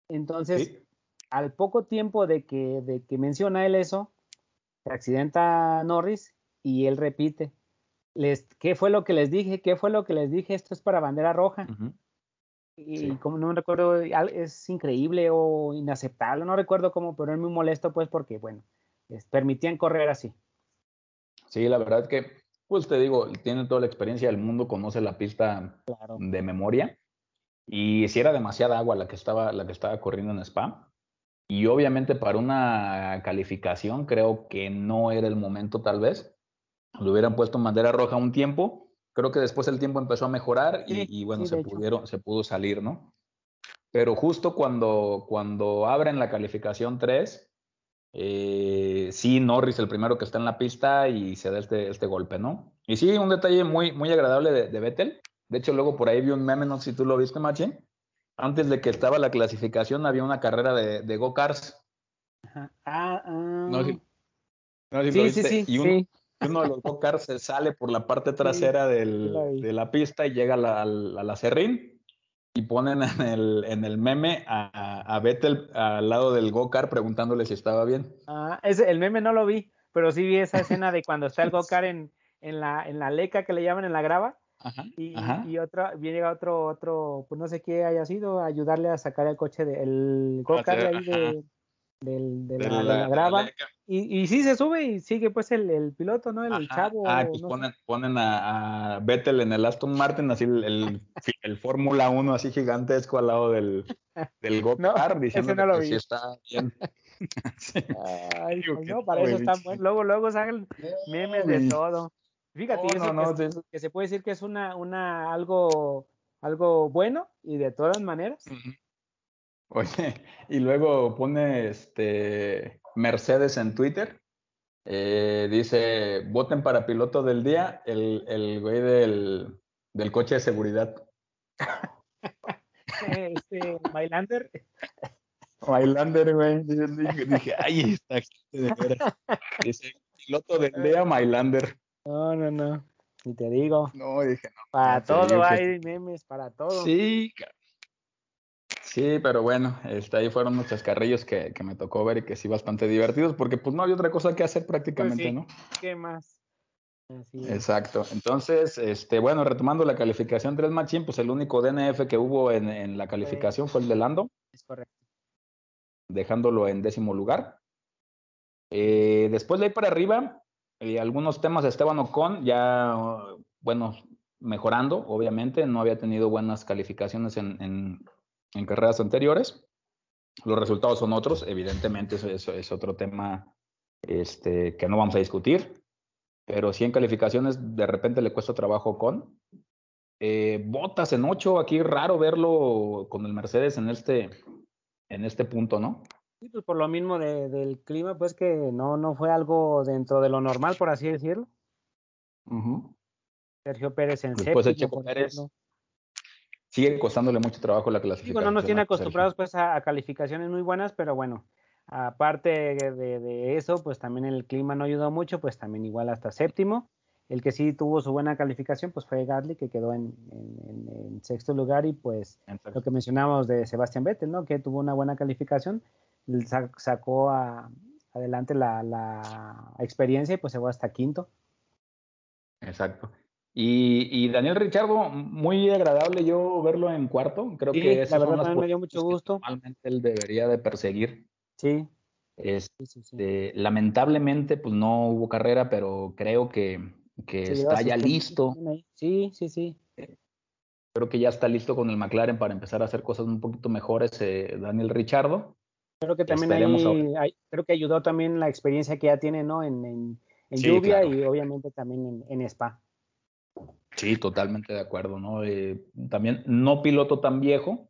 [0.09, 0.85] Entonces,
[1.31, 4.13] al poco tiempo de que, de que menciona él eso,
[4.85, 7.53] se accidenta Norris y él repite,
[8.15, 9.61] les, ¿qué fue lo que les dije?
[9.61, 10.55] ¿Qué fue lo que les dije?
[10.55, 11.67] Esto es para bandera roja.
[12.77, 17.93] y como no recuerdo, es increíble o inaceptable, no recuerdo cómo, pero es muy molesto
[17.93, 18.63] pues porque, bueno,
[19.31, 20.33] permitían correr así.
[21.49, 25.19] Sí, la verdad que, pues te digo, tiene toda la experiencia del mundo, conoce la
[25.19, 25.83] pista
[26.19, 26.99] de memoria
[27.67, 30.92] y si era demasiada agua la que estaba, la que estaba corriendo en Spa.
[31.53, 36.35] Y obviamente para una calificación creo que no era el momento tal vez.
[36.99, 38.89] Lo hubieran puesto bandera roja un tiempo.
[39.13, 42.83] Creo que después el tiempo empezó a mejorar y, bueno, se, pudieron, se pudo salir,
[42.83, 43.13] ¿no?
[43.91, 47.53] Pero justo cuando, cuando abren la calificación 3,
[48.15, 52.07] eh, sí, Norris el primero que está en la pista y se da este, este
[52.07, 52.73] golpe, ¿no?
[52.87, 55.21] Y sí, un detalle muy, muy agradable de, de Vettel.
[55.51, 57.75] De hecho, luego por ahí vi un meme, no sé si tú lo viste, Machi
[58.37, 61.77] antes de que estaba la clasificación había una carrera de, de go-karts.
[62.55, 63.69] Ah, ah.
[63.71, 68.87] No, sí, sí, sí, y uno, de los go-karts se sale por la parte trasera
[68.89, 72.01] del, de la pista y llega a la, a la serrín
[72.55, 77.47] y ponen en el, en el meme a, a Vettel al lado del go-kart preguntándole
[77.47, 78.15] si estaba bien.
[78.27, 81.45] Ah, ese, el meme no lo vi, pero sí vi esa escena de cuando está
[81.45, 84.39] el go-kart en, en, la, en la leca que le llaman en la grava
[84.97, 85.15] y,
[85.47, 89.37] y otro, viene otro, otro, pues no sé qué haya sido, ayudarle a sacar el
[89.37, 91.45] coche del go de ahí de,
[92.01, 93.49] del, de, la, grava.
[93.87, 96.45] y, y sí se sube y sigue pues el, el piloto, ¿no?
[96.45, 97.05] El, chavo.
[97.07, 101.01] Ah, pues ponen, ponen a, a, Vettel en el Aston Martin, así el,
[101.43, 103.85] el, Fórmula 1 así gigantesco al lado del,
[104.41, 106.19] del go-kart, diciendo que sí está
[106.51, 106.73] bien.
[108.47, 109.83] Ay, pues no, para eso están buenos.
[109.83, 110.67] Luego, luego salen
[111.11, 112.13] memes de todo.
[112.55, 112.87] Fíjate,
[113.71, 116.07] que, se puede decir que es una, una algo,
[116.43, 118.45] algo bueno y de todas maneras.
[119.69, 119.89] Oye,
[120.49, 124.21] y luego pone este Mercedes en Twitter.
[124.85, 129.61] Eh, dice, voten para piloto del día, el, el güey del,
[129.95, 130.95] del coche de seguridad.
[133.17, 134.51] este, Mailander.
[135.67, 136.65] Mailander, güey.
[136.65, 138.21] Dije, ay, está
[139.65, 139.95] Dice,
[140.27, 141.79] piloto del día, Mailander.
[142.05, 142.85] No, no, no.
[143.25, 143.91] Ni te digo.
[143.95, 144.63] No, dije no.
[144.71, 146.85] Para todo hay memes, para todo.
[146.85, 147.33] Sí,
[148.93, 152.37] Sí, pero bueno, este, ahí fueron muchos carrillos que, que, me tocó ver y que
[152.37, 155.33] sí bastante divertidos, porque pues no había otra cosa que hacer prácticamente, pues sí.
[155.33, 155.47] ¿no?
[155.81, 156.39] ¿Qué más?
[157.49, 158.05] Exacto.
[158.13, 162.69] Entonces, este, bueno, retomando la calificación 3 Machín, pues el único DNF que hubo en,
[162.69, 164.29] en la calificación fue el de Lando.
[164.53, 164.93] Es correcto.
[166.09, 167.59] Dejándolo en décimo lugar.
[168.71, 170.42] Eh, después de ahí para arriba,
[170.83, 172.93] eh, algunos temas de Esteban Ocon ya,
[173.61, 173.95] bueno,
[174.41, 178.05] mejorando, obviamente, no había tenido buenas calificaciones en,
[178.67, 179.65] carreras anteriores.
[180.45, 183.55] Los resultados son otros, evidentemente, eso, es otro tema
[184.03, 185.85] este, que no vamos a discutir,
[186.47, 189.39] pero sí en calificaciones de repente le cuesta trabajo con.
[190.19, 194.31] Eh, botas en 8, aquí raro verlo con el Mercedes en este,
[195.09, 196.03] en este punto, ¿no?
[196.43, 200.21] Sí, pues por lo mismo de, del clima, pues que no, no fue algo dentro
[200.21, 201.47] de lo normal, por así decirlo.
[203.63, 205.37] Sergio Pérez en Después de Checo Pérez
[206.69, 208.43] sigue costándole mucho trabajo la clasificación.
[208.43, 211.45] No nos tiene acostumbrados pues a, calificaciones muy buenas, pero bueno,
[211.87, 216.33] aparte de, de, eso, pues también el clima no ayudó mucho, pues también igual hasta
[216.33, 216.91] séptimo.
[217.29, 221.23] El que sí tuvo su buena calificación, pues fue Gasly, que quedó en, en, en
[221.23, 222.41] sexto lugar, y pues
[222.75, 224.45] lo que mencionábamos de Sebastián Vettel, ¿no?
[224.45, 225.85] Que tuvo una buena calificación,
[226.77, 227.71] sacó a,
[228.13, 231.29] adelante la, la, experiencia y pues se fue hasta quinto.
[232.61, 233.11] Exacto.
[233.55, 237.55] Y, y, Daniel Richardo, muy agradable yo verlo en cuarto.
[237.59, 239.41] Creo que la verdad me dio mucho gusto.
[239.41, 241.27] Normalmente él debería de perseguir.
[241.57, 241.87] Sí.
[242.37, 246.95] Este, lamentablemente, pues no hubo carrera, pero creo que,
[247.27, 248.57] que está ya listo.
[248.95, 249.77] Sí, sí, sí.
[250.95, 253.69] Creo que ya está listo con el McLaren para empezar a hacer cosas un poquito
[253.69, 255.57] mejores, eh, Daniel Richardo.
[256.03, 256.53] Creo que también
[257.17, 259.63] hay, creo que ayudó también la experiencia que ya tiene, ¿no?
[259.63, 260.19] En, en,
[260.51, 262.81] lluvia y obviamente también en, Spa.
[263.97, 265.45] Sí, totalmente de acuerdo, ¿no?
[265.45, 267.89] Eh, también no piloto tan viejo,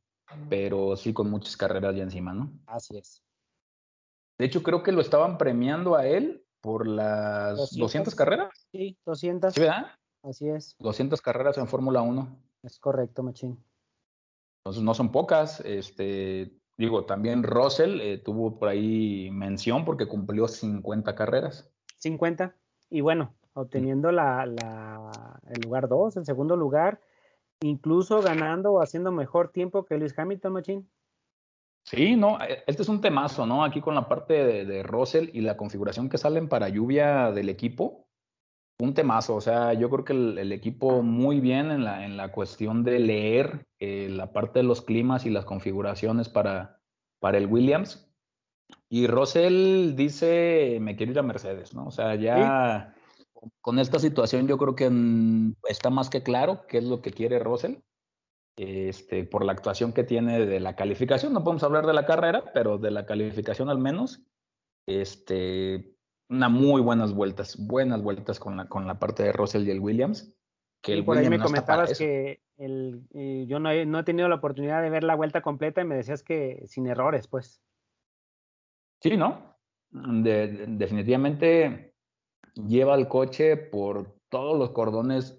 [0.51, 2.53] pero sí con muchas carreras ya encima, ¿no?
[2.67, 3.23] Así es.
[4.39, 8.69] De hecho, creo que lo estaban premiando a él por las 200, carreras.
[8.73, 9.55] Sí, 200.
[9.55, 9.87] ¿Sí, verdad?
[10.23, 10.77] Así es.
[10.79, 12.39] 200 carreras en Fórmula 1.
[12.63, 13.59] Es correcto, Machín.
[14.61, 15.61] Entonces no son pocas.
[15.61, 21.71] Este, Digo, también Russell eh, tuvo por ahí mención porque cumplió 50 carreras.
[21.99, 22.55] 50.
[22.91, 24.45] Y bueno, obteniendo la,
[25.49, 27.01] el lugar 2, el segundo lugar,
[27.61, 30.91] incluso ganando o haciendo mejor tiempo que Luis Hamilton, Machín.
[31.85, 33.65] Sí, no, eh, este es un temazo, ¿no?
[33.65, 37.49] Aquí con la parte de, de Russell y la configuración que salen para lluvia del
[37.49, 38.02] equipo.
[38.83, 42.33] Un temazo, o sea, yo creo que el, equipo muy bien en la, en la
[42.33, 46.81] cuestión de leer eh, la parte de los climas y las configuraciones para,
[47.21, 48.13] para el Williams.
[48.89, 51.87] Y Russell dice, me quiero ir a Mercedes, ¿no?
[51.87, 52.93] O sea, ya
[53.61, 54.91] con esta situación yo creo que
[55.69, 57.77] está más que claro qué es lo que quiere Russell.
[58.57, 62.51] Este, por la actuación que tiene de la calificación, no podemos hablar de la carrera,
[62.53, 64.27] pero de la calificación al menos,
[64.87, 65.92] este,
[66.33, 69.81] una muy buenas vueltas, buenas vueltas con la, con la parte de Russell y el
[69.81, 70.35] Williams.
[70.81, 74.29] Que el por ahí me comentabas que el, eh, yo no he, no he, tenido
[74.29, 77.63] la oportunidad de ver la vuelta completa y me decías que sin errores, pues.
[79.01, 79.53] Sí, ¿no?
[79.95, 81.95] definitivamente
[82.55, 85.39] lleva el coche por todos los cordones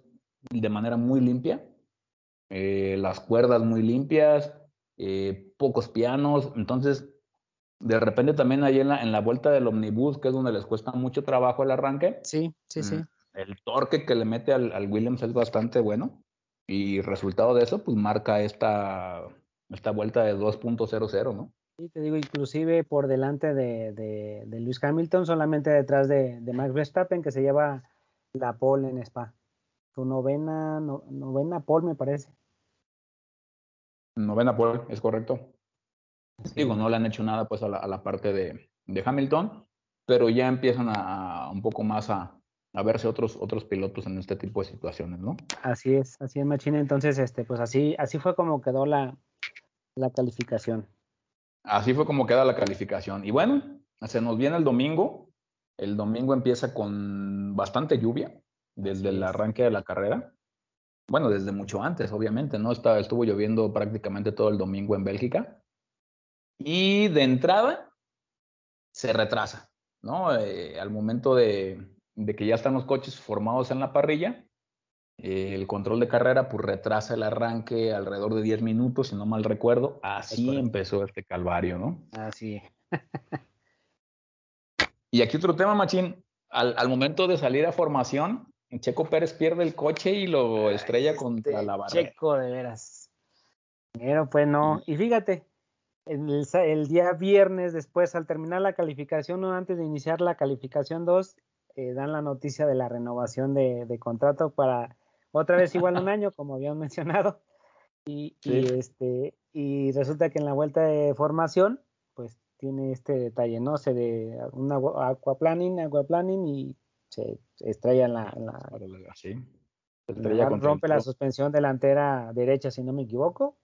[0.51, 1.67] de manera muy limpia,
[2.51, 4.53] eh, las cuerdas muy limpias,
[4.97, 7.12] eh, pocos pianos, entonces
[7.83, 10.65] de repente también ahí en la, en la vuelta del omnibus, que es donde les
[10.65, 12.19] cuesta mucho trabajo el arranque.
[12.23, 12.95] Sí, sí, sí.
[12.95, 16.23] Mm, el torque que le mete al, al, Williams es bastante bueno.
[16.65, 19.21] Y resultado de eso, pues marca esta,
[19.69, 21.51] esta vuelta de 2.00, ¿no?
[21.77, 26.53] Sí, te digo, inclusive por delante de, de, de Lewis Hamilton, solamente detrás de, de,
[26.53, 27.83] Max Verstappen, que se lleva
[28.31, 29.33] la pole en Spa.
[29.93, 32.31] Su novena, novena pole, me parece.
[34.15, 35.52] Novena pole, es correcto.
[36.55, 38.69] Digo, no le han hecho nada pues a la, parte de,
[39.05, 39.65] Hamilton,
[40.05, 42.39] pero ya empiezan a, un poco más a,
[42.83, 45.37] verse otros, otros pilotos en este tipo de situaciones, ¿no?
[45.61, 46.79] Así es, así es, Machine.
[46.79, 49.15] Entonces, este, pues así, así fue como quedó la,
[49.95, 50.87] la calificación.
[51.63, 53.25] Así fue como queda la calificación.
[53.25, 55.29] Y bueno, se nos viene el domingo.
[55.77, 58.39] El domingo empieza con bastante lluvia
[58.75, 60.33] desde el arranque de la carrera.
[61.09, 62.71] Bueno, desde mucho antes, obviamente, ¿no?
[62.71, 65.62] Estuvo lloviendo prácticamente todo el domingo en Bélgica.
[66.57, 67.93] Y de entrada,
[68.91, 69.69] se retrasa,
[70.01, 70.35] ¿no?
[70.35, 71.89] Eh, al momento de,
[72.37, 74.45] que ya están los coches formados en la parrilla,
[75.17, 79.25] eh, el control de carrera pues retrasa el arranque alrededor de 10 minutos, si no
[79.25, 79.99] mal recuerdo.
[80.03, 82.03] Así empezó este calvario, ¿no?
[82.11, 82.61] Así.
[85.11, 86.23] y aquí otro tema, Machín.
[86.49, 91.15] Al, al, momento de salir a formación, Checo Pérez pierde el coche y lo estrella
[91.15, 92.09] contra este la barrera.
[92.09, 93.09] Checo, de veras.
[93.93, 94.81] Pero pues no.
[94.85, 95.45] Y fíjate,
[96.05, 101.37] el, día viernes después, al terminar la calificación o antes de iniciar la calificación 2,
[101.75, 104.97] eh, dan la noticia de la renovación de, contrato para
[105.31, 107.41] otra vez igual un año, como habían mencionado.
[108.05, 111.79] Y, este, y resulta que en la vuelta de formación,
[112.13, 113.77] pues tiene este detalle, ¿no?
[113.77, 116.75] Se de un aquaplaning, aquaplaning y
[117.07, 118.33] se estrella en la...
[120.59, 123.57] rompe la suspensión delantera derecha, si no me equivoco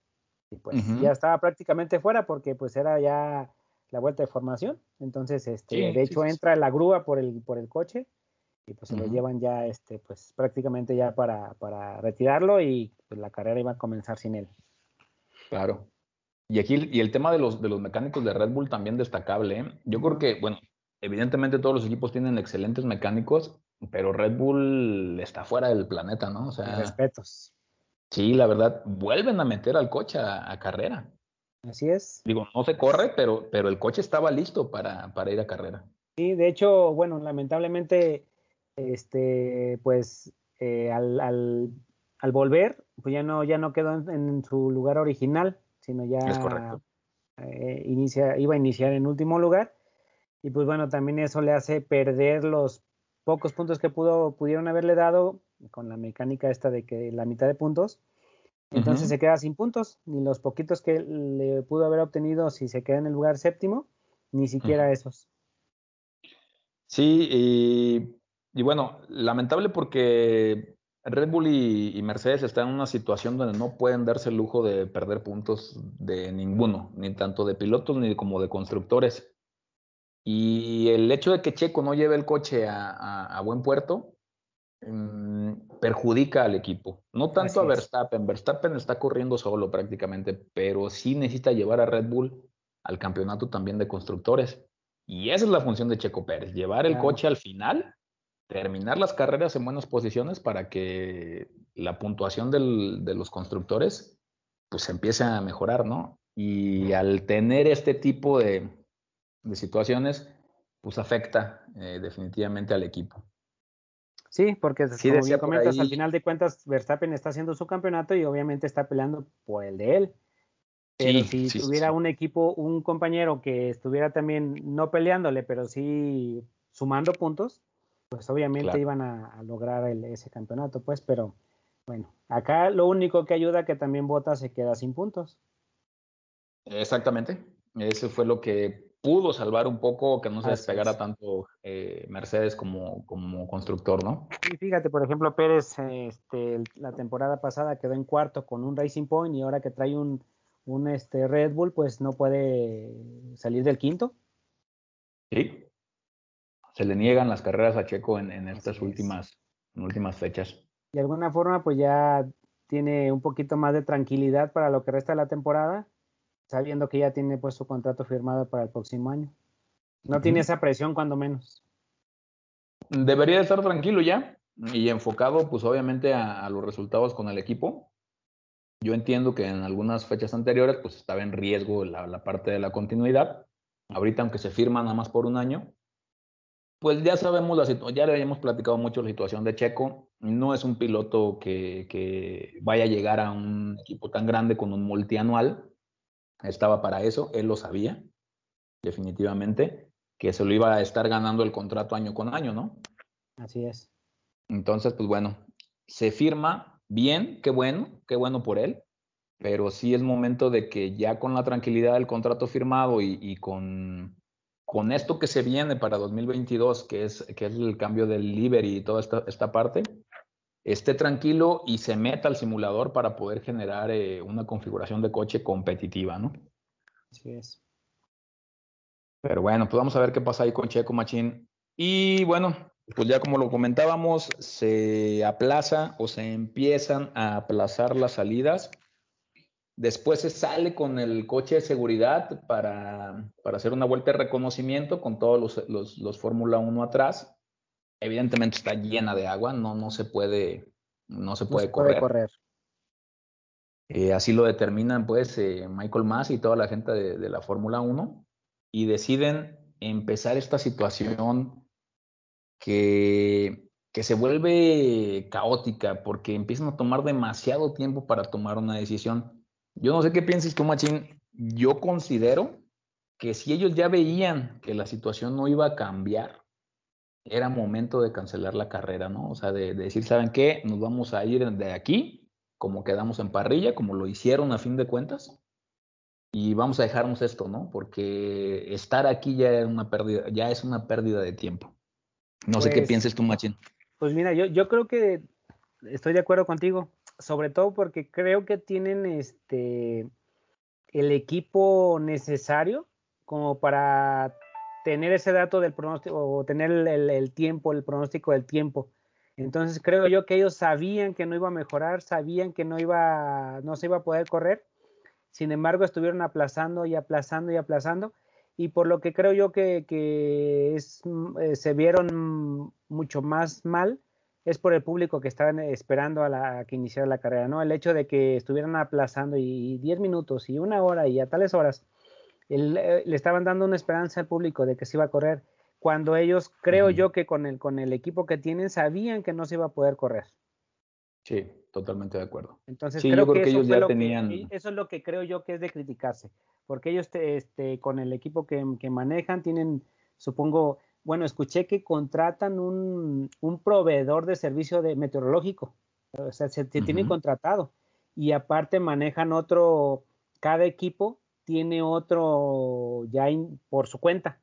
[0.50, 3.50] y pues ya estaba prácticamente fuera porque pues era ya
[3.90, 4.78] la vuelta de formación.
[4.98, 8.06] Entonces, este, de hecho, entra la grúa por el, por el coche
[8.66, 13.20] y pues se lo llevan ya, este, pues prácticamente ya para, para retirarlo y pues
[13.20, 14.48] la carrera iba a comenzar sin él.
[15.48, 15.86] Claro.
[16.48, 19.60] Y aquí, y el tema de los, de los mecánicos de Red Bull también destacable.
[19.60, 19.64] ¿eh?
[19.84, 20.58] Yo creo que, bueno,
[21.00, 23.56] evidentemente todos los equipos tienen excelentes mecánicos,
[23.90, 26.48] pero Red Bull está fuera del planeta, ¿no?
[26.48, 27.54] O sea, respetos.
[28.10, 31.08] Sí, la verdad, vuelven a meter al coche a, carrera.
[31.62, 32.22] Así es.
[32.24, 35.84] Digo, no se corre, pero, pero el coche estaba listo para, para ir a carrera.
[36.16, 38.26] Sí, de hecho, bueno, lamentablemente,
[38.76, 41.70] este, pues eh, al, al,
[42.18, 46.38] al, volver, pues ya no, ya no quedó en, su lugar original, sino ya es
[46.38, 46.82] correcto.
[47.36, 49.74] Eh, inicia, iba a iniciar en último lugar.
[50.42, 52.82] Y pues bueno, también eso le hace perder los
[53.24, 55.40] pocos puntos que pudo, pudieron haberle dado
[55.70, 58.00] con la mecánica esta de que la mitad de puntos,
[58.70, 62.82] entonces se queda sin puntos, ni los poquitos que le pudo haber obtenido si se
[62.82, 63.88] queda en el lugar séptimo,
[64.30, 65.28] ni siquiera esos.
[66.86, 67.28] Sí,
[68.54, 74.04] y, bueno, lamentable porque Red Bull y, Mercedes están en una situación donde no pueden
[74.04, 78.48] darse el lujo de perder puntos de ninguno, ni tanto de pilotos ni como de
[78.48, 79.32] constructores.
[80.22, 84.14] Y el hecho de que Checo no lleve el coche a buen puerto,
[85.80, 87.02] perjudica al equipo.
[87.12, 88.26] No tanto a Verstappen.
[88.26, 92.42] Verstappen está corriendo solo prácticamente, pero sí necesita llevar a Red Bull
[92.84, 94.64] al campeonato también de constructores.
[95.06, 97.94] Y esa es la función de Checo Pérez, llevar el coche al final,
[98.48, 104.18] terminar las carreras en buenas posiciones para que la puntuación de los constructores
[104.68, 106.20] pues empiece a mejorar, ¿no?
[106.36, 108.70] Y al tener este tipo de,
[109.52, 110.32] situaciones,
[110.80, 113.24] pues afecta eh, definitivamente al equipo.
[114.30, 118.24] Sí, porque como bien comentas, al final de cuentas, Verstappen está haciendo su campeonato y
[118.24, 120.14] obviamente está peleando por el de él.
[120.96, 127.12] Pero si tuviera un equipo, un compañero que estuviera también no peleándole, pero sí sumando
[127.12, 127.60] puntos,
[128.08, 131.34] pues obviamente iban a, lograr ese campeonato, pues, pero
[131.86, 135.38] bueno, acá lo único que ayuda que también Bota se queda sin puntos.
[136.66, 137.42] Exactamente,
[137.74, 142.54] eso fue lo que pudo salvar un poco que no se despegara tanto eh, Mercedes
[142.54, 144.28] como, como constructor, ¿no?
[144.52, 149.06] Y fíjate, por ejemplo, Pérez este, la temporada pasada quedó en cuarto con un Racing
[149.06, 150.22] Point y ahora que trae un,
[150.66, 152.92] un este, Red Bull, pues no puede
[153.36, 154.14] salir del quinto.
[155.30, 155.66] Sí.
[156.74, 159.38] Se le niegan las carreras a Checo en, en estas últimas,
[159.74, 160.62] en últimas fechas.
[160.92, 162.28] De alguna forma, pues ya
[162.68, 165.88] tiene un poquito más de tranquilidad para lo que resta de la temporada
[166.50, 169.32] sabiendo que ya tiene pues su contrato firmado para el próximo año.
[170.02, 171.62] No tiene esa presión cuando menos.
[172.88, 174.36] Debería estar tranquilo ya
[174.72, 177.92] y enfocado pues obviamente a, los resultados con el equipo.
[178.82, 182.72] Yo entiendo que en algunas fechas anteriores pues estaba en riesgo la, parte de la
[182.72, 183.46] continuidad.
[183.88, 185.72] Ahorita aunque se firma nada más por un año,
[186.80, 190.08] pues ya sabemos la situación, ya le habíamos platicado mucho la situación de Checo.
[190.18, 194.72] No es un piloto que, que, vaya a llegar a un equipo tan grande con
[194.72, 195.69] un multianual
[196.42, 198.02] estaba para eso, él lo sabía,
[198.82, 202.78] definitivamente, que se lo iba a estar ganando el contrato año con año, ¿no?
[203.36, 203.90] Así es.
[204.48, 205.36] Entonces, pues bueno,
[205.86, 208.82] se firma bien, qué bueno, qué bueno por él,
[209.38, 214.16] pero sí es momento de que ya con la tranquilidad del contrato firmado y, con,
[214.66, 218.76] con, esto que se viene para 2022, que es, que es el cambio del livery
[218.76, 219.82] y toda esta, esta parte,
[220.64, 225.42] esté tranquilo y se meta al simulador para poder generar eh, una configuración de coche
[225.42, 226.32] competitiva, ¿no?
[227.10, 227.62] Así es.
[229.22, 231.48] Pero bueno, pues vamos a ver qué pasa ahí con Checo Machín.
[231.76, 232.54] Y bueno,
[232.94, 238.70] pues ya como lo comentábamos, se aplaza o se empiezan a aplazar las salidas.
[239.76, 245.00] Después se sale con el coche de seguridad para, para hacer una vuelta de reconocimiento
[245.00, 247.39] con todos los, los, los Fórmula 1 atrás
[248.00, 250.72] evidentemente está llena de agua, no, no se puede,
[251.08, 252.30] no se puede correr.
[253.88, 257.80] Eh, así lo determinan pues eh, Michael Mass y toda la gente de, la Fórmula
[257.80, 258.24] 1
[258.72, 261.66] y deciden empezar esta situación
[262.60, 269.44] que, que se vuelve caótica porque empiezan a tomar demasiado tiempo para tomar una decisión.
[269.74, 271.20] Yo no sé qué piensas tú, Machín.
[271.32, 272.60] Yo considero
[273.18, 276.39] que si ellos ya veían que la situación no iba a cambiar,
[277.24, 279.28] era momento de cancelar la carrera, ¿no?
[279.28, 280.62] O sea, de, decir, ¿saben qué?
[280.64, 284.76] Nos vamos a ir de aquí, como quedamos en parrilla, como lo hicieron a fin
[284.76, 285.38] de cuentas,
[286.32, 287.70] y vamos a dejarnos esto, ¿no?
[287.70, 291.74] Porque estar aquí ya es una pérdida, ya es una pérdida de tiempo.
[292.46, 293.56] No sé qué pues pienses tú, Machín.
[293.98, 295.22] Pues mira, yo, yo creo que
[295.82, 300.08] estoy de acuerdo contigo, sobre todo porque creo que tienen este
[300.88, 302.86] el equipo necesario
[303.24, 304.34] como para
[304.84, 308.90] tener ese dato del pronóstico o tener el, tiempo, el pronóstico del tiempo.
[309.36, 313.60] Entonces creo yo que ellos sabían que no iba a mejorar, sabían que no iba,
[313.62, 314.64] no se iba a poder correr.
[315.30, 318.12] Sin embargo, estuvieron aplazando y aplazando y aplazando.
[318.56, 321.00] Y por lo que creo yo que, es,
[321.40, 324.00] eh, se vieron mucho más mal,
[324.44, 327.62] es por el público que estaban esperando a, la, que iniciara la carrera, ¿no?
[327.62, 331.54] El hecho de que estuvieran aplazando y 10 minutos y una hora y a tales
[331.54, 331.86] horas
[332.50, 335.42] eh, le estaban dando una esperanza al público de que se iba a correr,
[335.78, 339.46] cuando ellos, creo yo que con el, con el equipo que tienen, sabían que no
[339.46, 340.24] se iba a poder correr.
[341.22, 342.58] Sí, totalmente de acuerdo.
[342.66, 344.30] Entonces, creo, que, ellos ya tenían...
[344.50, 346.30] eso es lo que creo yo que es de criticarse,
[346.66, 349.82] porque ellos este, con el equipo que, manejan tienen,
[350.16, 353.30] supongo, bueno, escuché que contratan un,
[353.62, 355.74] proveedor de servicio de meteorológico,
[356.12, 357.72] o sea, se, tienen contratado
[358.16, 360.04] y aparte manejan otro,
[360.40, 361.19] cada equipo
[361.50, 363.26] tiene otro ya
[363.70, 364.38] por su cuenta.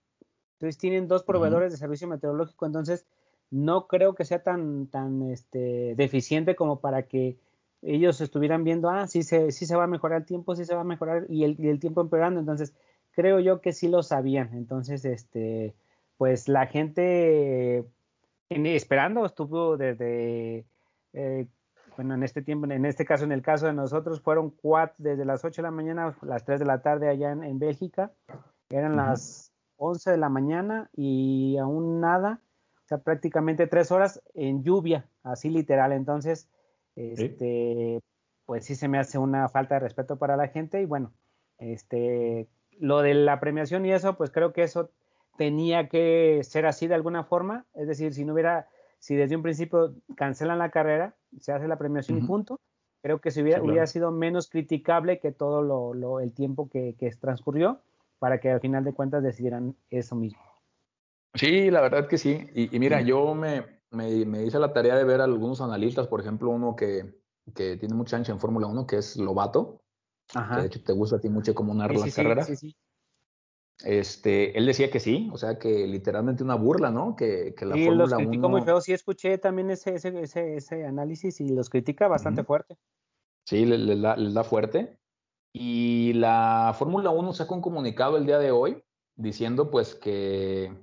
[0.56, 3.06] Entonces tienen dos proveedores de servicio meteorológico, entonces
[3.50, 7.38] no creo que sea tan, tan este, deficiente como para que
[7.82, 10.76] ellos estuvieran viendo, ah, sí se, sí se va a mejorar el tiempo, sí se
[10.76, 12.42] va a mejorar y el, y el tiempo empeorando.
[12.42, 12.74] Entonces,
[13.12, 14.54] creo yo que sí lo sabían.
[14.54, 15.76] Entonces, este,
[16.18, 17.86] pues la gente
[18.50, 20.66] esperando estuvo desde
[21.14, 21.48] eh,
[21.98, 25.26] bueno, en este tiempo, en este caso, en el caso de nosotros, fueron cuatro, desde
[25.26, 28.12] las 8 de la mañana a las 3 de la tarde allá en, Bélgica,
[28.70, 32.40] eran las 11 de la mañana y aún nada,
[32.86, 35.92] o sea, prácticamente tres horas en lluvia, así literal.
[35.92, 36.48] Entonces,
[36.96, 38.00] este,
[38.46, 41.12] pues sí se me hace una falta de respeto para la gente y bueno,
[41.58, 42.48] este,
[42.80, 44.92] lo de la premiación y eso, pues creo que eso
[45.36, 48.68] tenía que ser así de alguna forma, es decir, si no hubiera
[49.00, 52.60] si desde un principio cancelan la carrera, se hace la premiación y punto,
[53.02, 57.82] creo que se hubiera, hubiera sido menos criticable que todo lo, el tiempo que, transcurrió
[58.20, 60.40] para que al final de cuentas decidieran eso mismo.
[61.34, 62.50] Sí, la verdad que sí.
[62.56, 66.50] Y, mira, yo me, me, hice la tarea de ver a algunos analistas, por ejemplo,
[66.50, 67.22] uno que,
[67.54, 69.82] que tiene mucha ancha en Fórmula 1, que es Lobato,
[70.34, 70.56] Ajá.
[70.56, 72.76] que de hecho te gusta a ti mucho como narra sí, las sí, Sí,
[73.88, 77.16] este, él decía que sí, o sea, que literalmente una burla, ¿no?
[77.16, 78.82] Que, que la sí, Fórmula los criticó muy feo.
[78.82, 82.76] Sí, escuché también ese, ese, ese, ese análisis y los critica bastante fuerte.
[83.46, 85.00] Sí, les, da, les da fuerte.
[85.54, 88.84] Y la Fórmula 1 sacó un comunicado el día de hoy
[89.16, 90.74] diciendo pues que,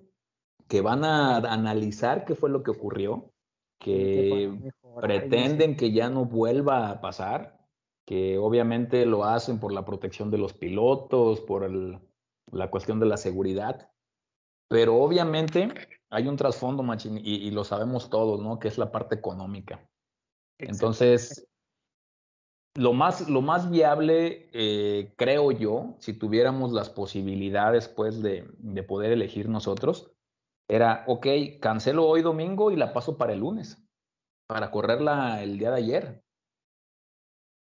[0.67, 3.31] que van a analizar qué fue lo que ocurrió,
[3.79, 7.61] que pretenden que ya no vuelva a pasar,
[8.07, 11.99] que obviamente lo hacen por la protección de los pilotos, por el,
[12.53, 13.91] la cuestión de la seguridad,
[14.69, 15.73] pero obviamente
[16.11, 18.59] hay un trasfondo, machín, y, lo sabemos todos, ¿no?
[18.59, 19.89] Que es la parte económica.
[20.59, 21.47] Entonces,
[22.77, 28.83] lo más, lo más viable, eh, creo yo, si tuviéramos las posibilidades, pues, de, de,
[28.83, 30.13] poder elegir nosotros,
[30.69, 31.27] era, ok,
[31.61, 33.85] cancelo hoy domingo y la paso para el lunes,
[34.47, 36.24] para correrla el día de ayer.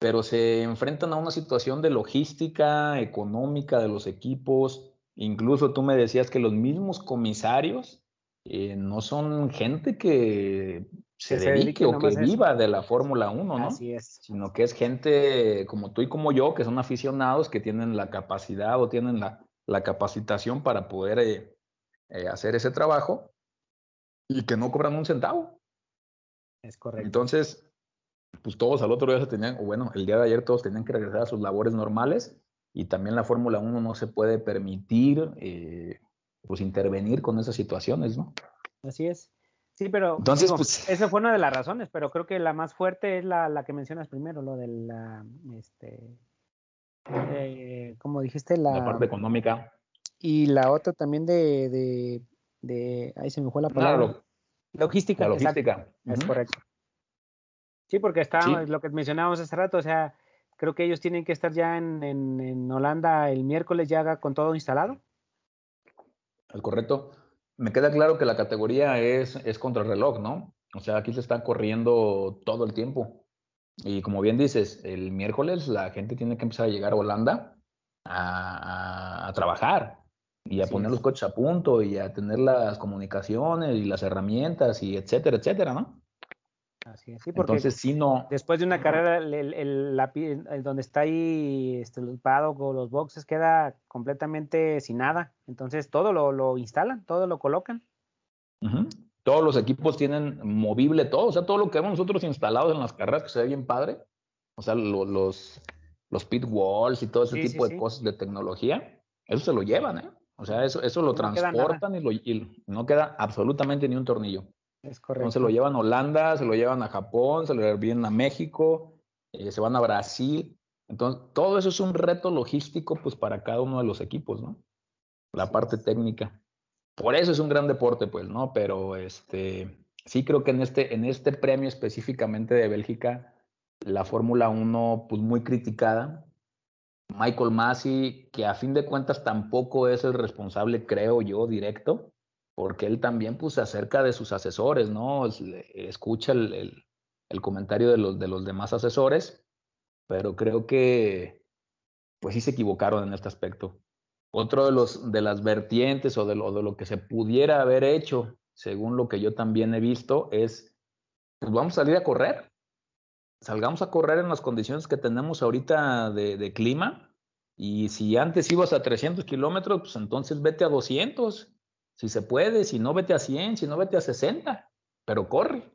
[0.05, 4.93] Pero se enfrentan a una situación de logística, económica de los equipos.
[5.17, 8.05] Incluso tú me decías que los mismos comisarios
[8.45, 13.67] eh, no son gente que se, dedique, o que viva de la Fórmula 1, ¿no?
[13.69, 14.19] Así es.
[14.21, 18.11] Sino que es gente como tú y como yo, que son aficionados, que tienen la
[18.11, 21.57] capacidad o tienen la, la capacitación para poder eh,
[22.11, 23.33] eh, hacer ese trabajo
[24.29, 25.59] y que no cobran un centavo.
[26.63, 27.07] Es correcto.
[27.07, 27.71] Entonces,
[28.43, 30.85] pues todos al otro día se tenían, o bueno, el día de ayer todos tenían
[30.85, 32.37] que regresar a sus labores normales
[32.73, 35.31] y también la Fórmula 1 no se puede permitir
[36.47, 38.35] pues intervenir con esas situaciones, ¿no?
[38.83, 39.31] Así es.
[39.75, 42.75] Sí, pero Entonces, pues, esa fue una de las razones, pero creo que la más
[42.75, 45.25] fuerte es la, la que mencionas primero, lo de la,
[45.59, 46.17] este,
[47.07, 49.73] eh, como dijiste, la, la, parte económica.
[50.21, 52.23] Y la otra también de, de,
[52.63, 54.23] de ahí se me fue la palabra.
[54.73, 55.25] logística.
[55.25, 55.89] La logística.
[56.05, 56.61] Es correcto.
[57.87, 60.15] Sí, porque está lo que mencionábamos hace rato, o sea,
[60.57, 64.35] creo que ellos tienen que estar ya en, en, en Holanda el miércoles ya con
[64.35, 64.99] todo instalado.
[66.53, 67.11] Es correcto
[67.57, 70.55] me queda claro que la categoría es, es reloj, ¿no?
[70.75, 73.25] O sea, aquí se está corriendo todo el tiempo.
[73.77, 77.57] Y como bien dices, el miércoles la gente tiene que empezar a llegar a Holanda
[78.07, 79.99] a, trabajar
[80.45, 84.83] y a poner los coches a punto y a tener las comunicaciones y las herramientas
[84.83, 86.01] y etcétera, etcétera, ¿no?
[86.85, 88.27] Así es, sí, porque Entonces, sí, no.
[88.31, 93.25] Después de una carrera, el, el, donde está ahí este, el paddock o los boxes
[93.25, 95.33] queda completamente sin nada.
[95.47, 97.83] Entonces, todo lo, lo instalan, todo lo colocan.
[99.23, 102.81] Todos los equipos tienen movible todo, o sea, todo lo que vemos nosotros instalados en
[102.81, 103.99] las carreras, que se ve bien padre.
[104.57, 105.61] O sea, los,
[106.11, 109.99] los pit walls y todo ese tipo de cosas de tecnología, eso se lo llevan,
[109.99, 110.11] ¿eh?
[110.37, 114.45] O sea, eso, eso lo transportan y, lo, y no queda absolutamente ni un tornillo.
[114.85, 115.23] Es correcto.
[115.23, 118.93] Entonces lo llevan a Holanda, se lo llevan a Japón, se lo llevan a México,
[119.33, 120.59] eh, se van a Brasil.
[120.89, 124.57] Entonces, todo eso es un reto logístico pues para cada uno de los equipos, ¿no?
[125.33, 126.39] La parte técnica.
[126.95, 128.53] Por eso es un gran deporte, pues, ¿no?
[128.53, 129.75] Pero este,
[130.05, 133.35] sí creo que en este, en este premio específicamente de Bélgica,
[133.81, 136.27] la Fórmula 1, pues muy criticada.
[137.09, 142.14] Michael Massey, que a fin de cuentas tampoco es el responsable, creo yo, directo,
[142.55, 145.27] porque él también pues se acerca de sus asesores, ¿no?
[145.27, 146.85] Escucha el,
[147.43, 149.45] comentario de los, de los demás asesores,
[150.07, 151.45] pero creo que
[152.21, 153.81] pues sí se equivocaron en este aspecto.
[154.33, 157.85] Otro de, los, de las vertientes o de, lo, de lo que se pudiera haber
[157.85, 160.77] hecho, según lo que yo también he visto, es,
[161.41, 162.53] pues vamos a salir a correr.
[163.41, 167.15] Salgamos a correr en las condiciones que tenemos ahorita de, de clima.
[167.57, 171.54] Y si antes ibas a 300 kilómetros, pues entonces vete a 200
[171.97, 174.71] si se puede, si no, vete a 100, si no, vete a 60,
[175.05, 175.71] pero corre.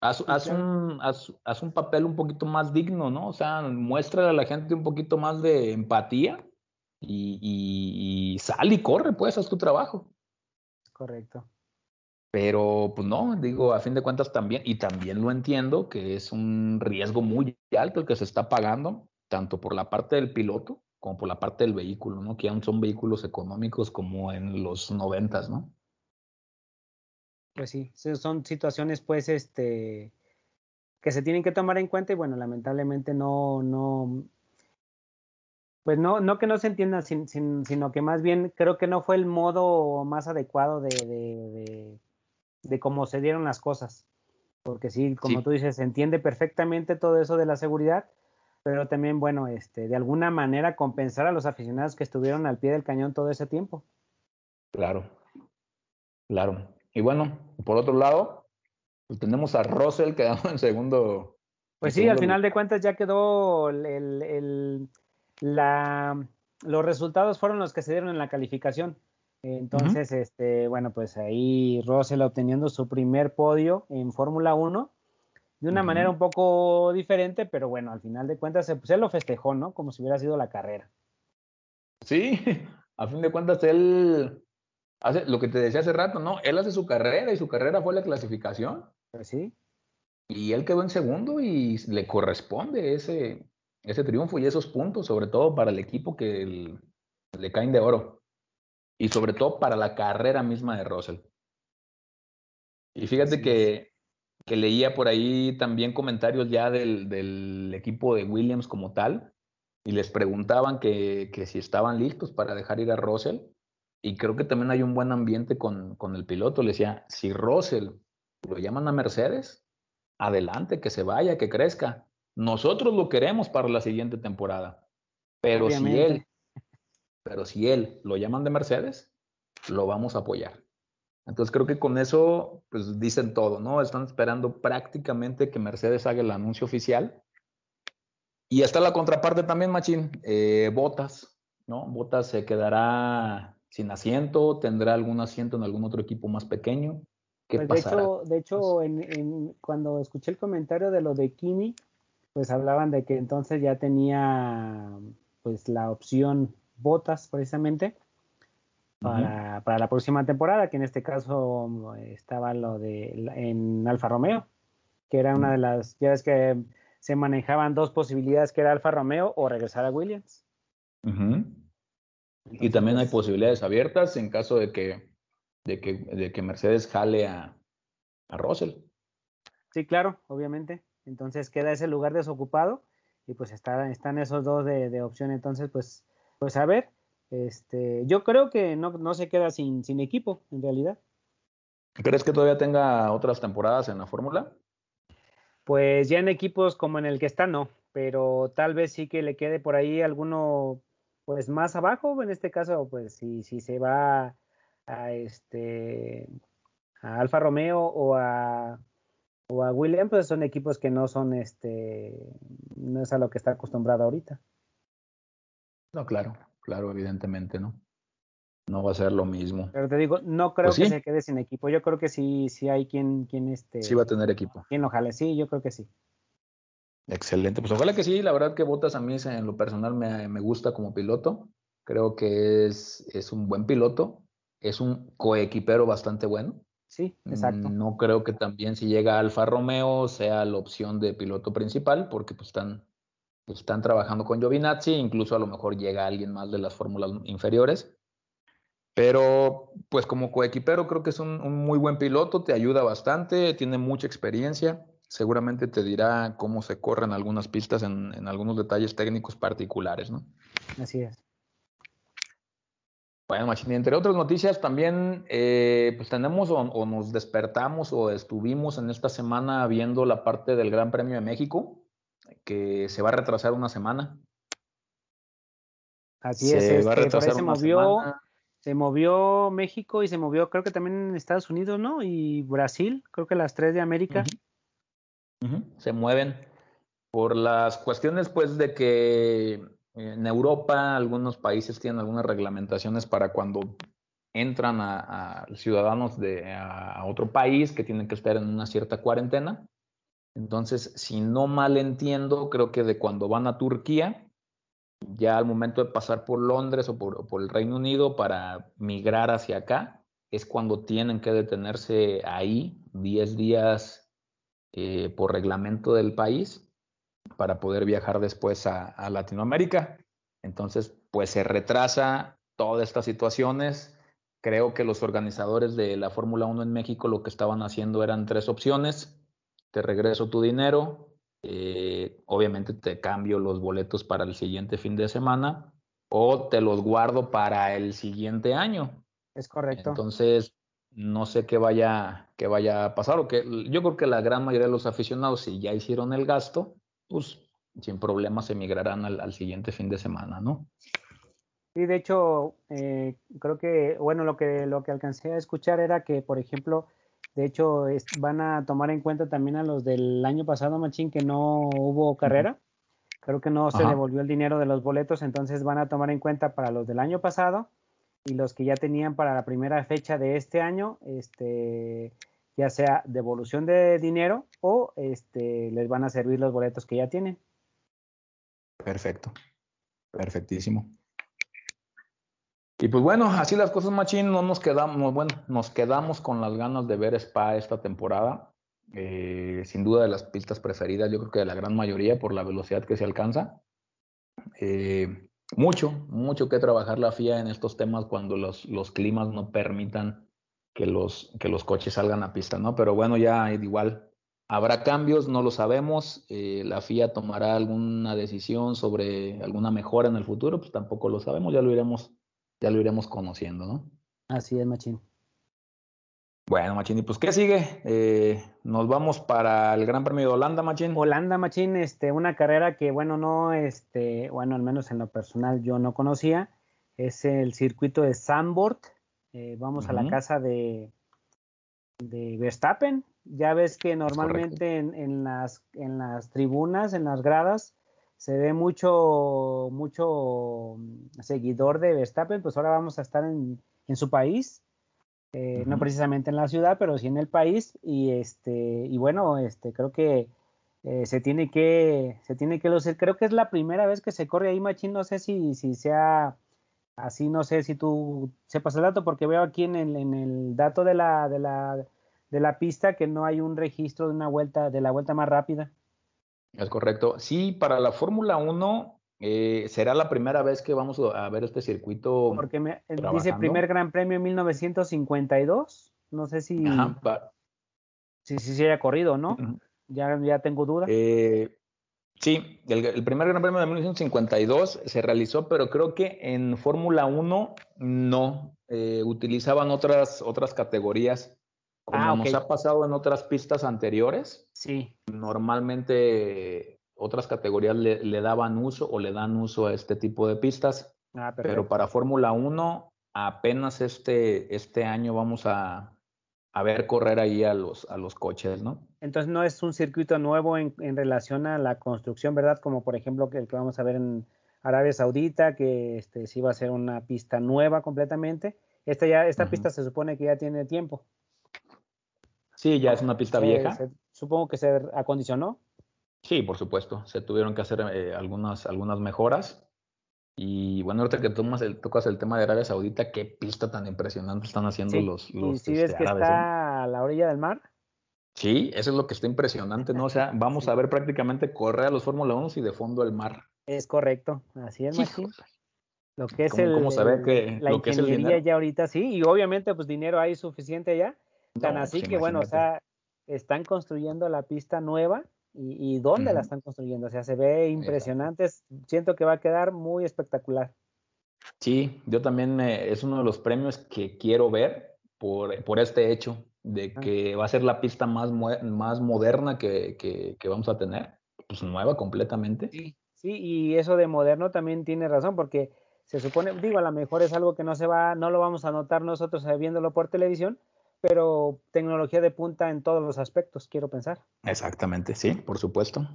[0.00, 3.28] Haz, un, haz, un papel un poquito más digno, ¿no?
[3.28, 6.46] O sea, muestra a la gente un poquito más de empatía
[7.00, 10.12] y, y, sal y corre, pues, haz tu trabajo.
[10.92, 11.48] Correcto.
[12.30, 16.30] Pero, pues no, digo, a fin de cuentas también, y también lo entiendo, que es
[16.30, 20.82] un riesgo muy alto el que se está pagando, tanto por la parte del piloto
[21.06, 22.36] como por la parte del vehículo, ¿no?
[22.36, 25.70] Que aún son vehículos económicos como en los noventas, ¿no?
[27.54, 30.10] Pues sí, son situaciones pues este
[31.00, 34.24] que se tienen que tomar en cuenta y bueno, lamentablemente no, no,
[35.84, 39.14] pues no, no que no se entiendan, sino que más bien creo que no fue
[39.14, 41.98] el modo más adecuado de, de,
[42.64, 44.04] de, cómo se dieron las cosas.
[44.64, 48.06] Porque sí, como tú dices, se entiende perfectamente todo eso de la seguridad,
[48.66, 52.72] pero también, bueno, este, de alguna manera compensar a los aficionados que estuvieron al pie
[52.72, 53.84] del cañón todo ese tiempo.
[54.72, 55.04] Claro.
[56.26, 56.66] Claro.
[56.92, 58.48] Y bueno, por otro lado,
[59.06, 61.36] pues tenemos a Russell quedando en segundo.
[61.78, 64.88] Pues sí, al final de cuentas ya quedó el,
[65.40, 66.26] la,
[66.64, 68.98] los resultados fueron los que se dieron en la calificación.
[69.44, 74.90] Entonces, este, bueno, pues ahí Russell obteniendo su primer podio en Fórmula 1
[75.60, 79.10] de una manera un poco diferente, pero bueno, al final de cuentas, pues él lo
[79.10, 79.72] festejó, ¿no?
[79.72, 80.90] Como si hubiera sido la carrera.
[82.04, 82.38] Sí,
[82.96, 84.42] a fin de cuentas él
[85.00, 86.40] hace lo que te decía hace rato, ¿no?
[86.42, 88.84] Él hace su carrera y su carrera fue la clasificación.
[89.10, 89.54] Pues sí.
[90.28, 93.48] Y él quedó en segundo y le corresponde ese,
[93.82, 96.76] ese triunfo y esos puntos, sobre todo para el equipo que
[97.38, 98.22] le caen de oro.
[98.98, 101.18] Y sobre todo para la carrera misma de Russell.
[102.94, 103.92] Y fíjate que,
[104.46, 109.32] que, leía por ahí también comentarios ya del, del, equipo de Williams como tal,
[109.84, 113.40] y les preguntaban que, que, si estaban listos para dejar ir a Russell.
[114.02, 116.62] Y creo que también hay un buen ambiente con, con el piloto.
[116.62, 117.90] Le decía, si Russell
[118.48, 119.64] lo llaman a Mercedes,
[120.18, 122.06] adelante, que se vaya, que crezca.
[122.36, 124.86] Nosotros lo queremos para la siguiente temporada.
[125.40, 126.26] Pero si él,
[127.22, 129.10] pero si él lo llaman de Mercedes,
[129.68, 130.62] lo vamos a apoyar.
[131.26, 133.82] Entonces creo que con eso, pues dicen todo, ¿no?
[133.82, 137.22] Están esperando prácticamente que Mercedes haga el anuncio oficial.
[138.48, 141.84] Y está la contraparte también, Machín, eh, Botas, ¿no?
[141.86, 147.02] Botas se quedará sin asiento, tendrá algún asiento en algún otro equipo más pequeño.
[147.48, 151.74] ¿Qué pues de hecho, de hecho en, cuando escuché el comentario de lo de Kimi,
[152.32, 154.90] pues hablaban de que entonces ya tenía
[155.42, 157.96] pues la opción botas precisamente
[159.00, 164.46] para, para, la próxima temporada, que en este caso estaba lo de en Alfa Romeo,
[165.10, 166.56] que era una de las, ya ves que
[167.00, 170.44] se manejaban dos posibilidades, que era Alfa Romeo o regresar a Williams.
[172.50, 175.08] y también hay pues posibilidades abiertas en caso de que,
[175.64, 177.56] de que, de que Mercedes jale a,
[178.28, 178.72] a Russell.
[179.72, 180.82] Sí, claro, obviamente.
[181.04, 182.82] Entonces queda ese lugar desocupado
[183.26, 185.30] y pues está, están esos dos de, de opción.
[185.30, 186.04] Entonces, pues,
[186.38, 186.90] pues a ver,
[187.30, 190.98] este, yo creo que no, no se queda sin, sin equipo, en realidad.
[191.94, 194.52] ¿Crees que todavía tenga otras temporadas en la fórmula?
[195.64, 199.22] Pues ya en equipos como en el que está, no, pero tal vez sí que
[199.22, 200.80] le quede por ahí alguno
[201.24, 204.36] pues más abajo, en este caso, pues si, si se va
[204.86, 206.28] a este
[207.02, 208.78] a Alfa Romeo o a
[209.48, 212.12] o a William, pues son equipos que no son este,
[212.76, 214.40] no es a lo que está acostumbrado ahorita.
[215.92, 216.34] No, claro,
[216.66, 217.80] claro, evidentemente, ¿no?
[218.68, 219.70] No va a ser lo mismo.
[219.72, 221.68] Pero te digo, no creo pues que se quede sin equipo.
[221.68, 223.82] Yo creo que sí, sí hay quien, quien este.
[223.82, 224.66] Sí va a tener equipo.
[224.68, 225.88] Quien lo jale, sí, yo creo que sí.
[227.06, 228.20] Excelente, pues ojalá que sí.
[228.22, 231.48] La verdad que Botas a mí en lo personal me, me gusta como piloto.
[231.84, 234.22] Creo que es, es un buen piloto.
[234.60, 236.60] Es un coequipero bastante bueno.
[236.88, 237.68] Sí, exacto.
[237.68, 242.34] No creo que también si llega Alfa Romeo sea la opción de piloto principal, porque
[242.34, 242.84] pues están,
[243.46, 247.94] están trabajando con Giovinazzi, incluso a lo mejor llega alguien más de las fórmulas inferiores.
[248.94, 253.76] Pero pues como coequipero creo que es un, muy buen piloto, te ayuda bastante, tiene
[253.76, 259.36] mucha experiencia, seguramente te dirá cómo se corren algunas pistas en, en algunos detalles técnicos
[259.36, 260.24] particulares, ¿no?
[260.80, 261.26] Así es.
[263.28, 268.88] Bueno, Machini, entre otras noticias también, eh, pues tenemos o, nos despertamos o estuvimos en
[268.88, 271.82] esta semana viendo la parte del Gran Premio de México,
[272.44, 274.18] que se va a retrasar una semana.
[276.20, 277.98] Así es, se, va a este, retrasar se movió,
[278.60, 282.02] se movió México y se movió creo que también en Estados Unidos, ¿no?
[282.02, 284.24] Y Brasil, creo que las tres de América.
[285.76, 286.34] Se mueven
[287.12, 289.62] por las cuestiones pues de que
[289.94, 293.76] en Europa, algunos países tienen algunas reglamentaciones para cuando
[294.34, 299.66] entran a, ciudadanos de a otro país que tienen que estar en una cierta cuarentena.
[300.36, 304.30] Entonces, si no mal entiendo, creo que de cuando van a Turquía,
[305.00, 309.58] ya al momento de pasar por Londres o por, el Reino Unido para migrar hacia
[309.58, 314.12] acá, es cuando tienen que detenerse ahí 10 días
[314.74, 316.70] eh, por reglamento del país
[317.38, 319.98] para poder viajar después a, Latinoamérica.
[320.42, 323.98] Entonces, pues se retrasa todas estas situaciones.
[324.42, 328.26] Creo que los organizadores de la Fórmula 1 en México lo que estaban haciendo eran
[328.26, 329.18] tres opciones.
[329.76, 331.10] Te regreso tu dinero,
[331.42, 335.70] eh, obviamente te cambio los boletos para el siguiente fin de semana
[336.08, 339.04] o te los guardo para el siguiente año.
[339.34, 339.90] Es correcto.
[339.90, 340.56] Entonces,
[340.92, 344.46] no sé qué vaya, qué vaya a pasar, o que yo creo que la gran
[344.46, 347.38] mayoría de los aficionados, si ya hicieron el gasto, pues
[347.78, 350.66] sin problema se migrarán al, siguiente fin de semana, ¿no?
[351.74, 356.02] Sí, de hecho, eh, creo que, bueno, lo que, lo que alcancé a escuchar era
[356.02, 356.86] que, por ejemplo,
[357.36, 357.84] de hecho,
[358.18, 362.16] van a tomar en cuenta también a los del año pasado, Machín, que no hubo
[362.16, 362.58] carrera.
[363.20, 366.18] Creo que no se devolvió el dinero de los boletos, entonces van a tomar en
[366.18, 367.68] cuenta para los del año pasado
[368.24, 372.14] y los que ya tenían para la primera fecha de este año, este,
[372.56, 377.10] ya sea devolución de dinero o este, les van a servir los boletos que ya
[377.10, 377.38] tienen.
[378.82, 379.32] Perfecto,
[380.10, 380.88] perfectísimo.
[382.78, 386.54] Y pues bueno, así las cosas, Machín, no nos quedamos, bueno, nos quedamos con las
[386.56, 388.52] ganas de ver Spa esta temporada.
[388.92, 392.34] Eh, sin duda de las pistas preferidas, yo creo que de la gran mayoría por
[392.34, 393.62] la velocidad que se alcanza.
[394.60, 399.50] Eh, mucho, mucho que trabajar la FIA en estos temas cuando los, los climas no
[399.50, 400.28] permitan
[400.74, 402.74] que los, que los coches salgan a pista, ¿no?
[402.74, 404.10] Pero bueno, ya igual
[404.48, 406.26] habrá cambios, no lo sabemos.
[406.28, 411.20] Eh, la FIA tomará alguna decisión sobre alguna mejora en el futuro, pues tampoco lo
[411.20, 412.15] sabemos, ya lo iremos
[412.60, 413.90] ya lo iremos conociendo, ¿no?
[414.28, 415.00] Así es, Machín.
[416.48, 417.80] Bueno, Machín, ¿y pues qué sigue?
[417.84, 420.92] Eh, nos vamos para el Gran Premio de Holanda, Machín.
[420.96, 425.62] Holanda, Machín, este, una carrera que, bueno, no, este, bueno, al menos en lo personal
[425.62, 426.50] yo no conocía.
[426.96, 428.86] Es el circuito de Zandvoort.
[429.32, 430.92] Eh, vamos a la casa de,
[431.98, 433.04] de Verstappen.
[433.24, 437.74] Ya ves que normalmente en, en, las, en las tribunas, en las gradas,
[438.16, 443.96] se ve mucho, mucho mm, seguidor de Verstappen, pues ahora vamos a estar en, en
[443.96, 444.62] su país,
[445.32, 449.38] eh, no precisamente en la ciudad, pero sí en el país, y este, y bueno,
[449.38, 450.28] este, creo que
[450.84, 454.12] eh, se tiene que, se tiene que lucir, creo que es la primera vez que
[454.12, 456.36] se corre ahí, Machín, no sé si, si sea
[456.96, 460.56] así, no sé si tú sepas el dato, porque veo aquí en el, en el
[460.56, 461.86] dato de la, de la,
[462.30, 465.28] de la pista que no hay un registro de una vuelta, de la vuelta más
[465.28, 465.70] rápida.
[466.56, 467.18] Es correcto.
[467.18, 471.62] Sí, para la Fórmula 1 eh, será la primera vez que vamos a ver este
[471.62, 472.32] circuito.
[472.34, 475.92] Porque me, eh, dice primer Gran Premio en 1952.
[476.10, 476.64] No sé si.
[478.22, 479.36] si, si, se haya corrido, ¿no?
[479.88, 480.88] ya, ya tengo dudas.
[480.92, 481.56] Eh,
[482.20, 487.54] sí, el, primer Gran Premio de 1952 se realizó, pero creo que en Fórmula 1
[487.78, 488.56] no.
[489.04, 491.36] utilizaban otras, otras categorías
[491.86, 494.92] como ah, nos ha pasado en otras pistas anteriores, sí.
[495.10, 500.92] normalmente otras categorías le, daban uso o le dan uso a este tipo de pistas.
[501.14, 505.94] Ah, pero para Fórmula 1 apenas este, este año vamos a,
[506.52, 508.80] a, ver correr ahí a los, a los coches, ¿no?
[509.00, 512.58] Entonces no es un circuito nuevo en, en relación a la construcción, ¿verdad?
[512.58, 514.26] Como por ejemplo el que vamos a ver en
[514.66, 518.56] Arabia Saudita, que este, sí va a ser una pista nueva completamente.
[518.84, 521.04] Esta, ya, esta pista se supone que ya tiene tiempo.
[522.66, 523.78] Sí, ya es una pista vieja.
[524.10, 525.60] supongo que se acondicionó.
[526.24, 527.06] Sí, por supuesto.
[527.06, 529.64] Se tuvieron que hacer eh, algunas, algunas mejoras.
[530.36, 533.86] Y bueno, ahorita que tomas el, tocas el tema de Arabia Saudita, qué pista tan
[533.86, 535.54] impresionante están haciendo los, los.
[535.54, 537.62] ¿Y si ves este, que está a la orilla del mar?
[538.34, 540.06] Sí, eso es lo que está impresionante, ¿no?
[540.06, 543.12] O sea, vamos a ver prácticamente correr a los Fórmula 1 y de fondo el
[543.12, 543.44] mar.
[543.66, 545.28] Es correcto, así es, Machín.
[546.16, 546.74] Lo que es el,
[547.24, 551.14] que, la ingeniería ya ahorita sí, y obviamente pues dinero hay suficiente ya
[551.60, 552.82] Tan así que bueno, o sea,
[553.26, 555.24] están construyendo la pista nueva
[555.58, 557.06] y, dónde la están construyendo.
[557.06, 558.46] O sea, se ve impresionante.
[558.86, 560.72] Siento que va a quedar muy espectacular.
[561.60, 566.44] Sí, yo también es uno de los premios que quiero ver por, por este hecho
[566.62, 567.00] de ah.
[567.00, 571.14] que va a ser la pista más, más moderna que, que, que, vamos a tener,
[571.46, 572.68] pues nueva completamente.
[572.68, 575.70] Sí, sí, y eso de moderno también tiene razón porque
[576.04, 578.64] se supone, digo, a lo mejor es algo que no se va, no lo vamos
[578.64, 580.58] a notar nosotros viéndolo por televisión,
[581.06, 584.24] pero tecnología de punta en todos los aspectos, quiero pensar.
[584.42, 586.08] Exactamente, sí, por supuesto.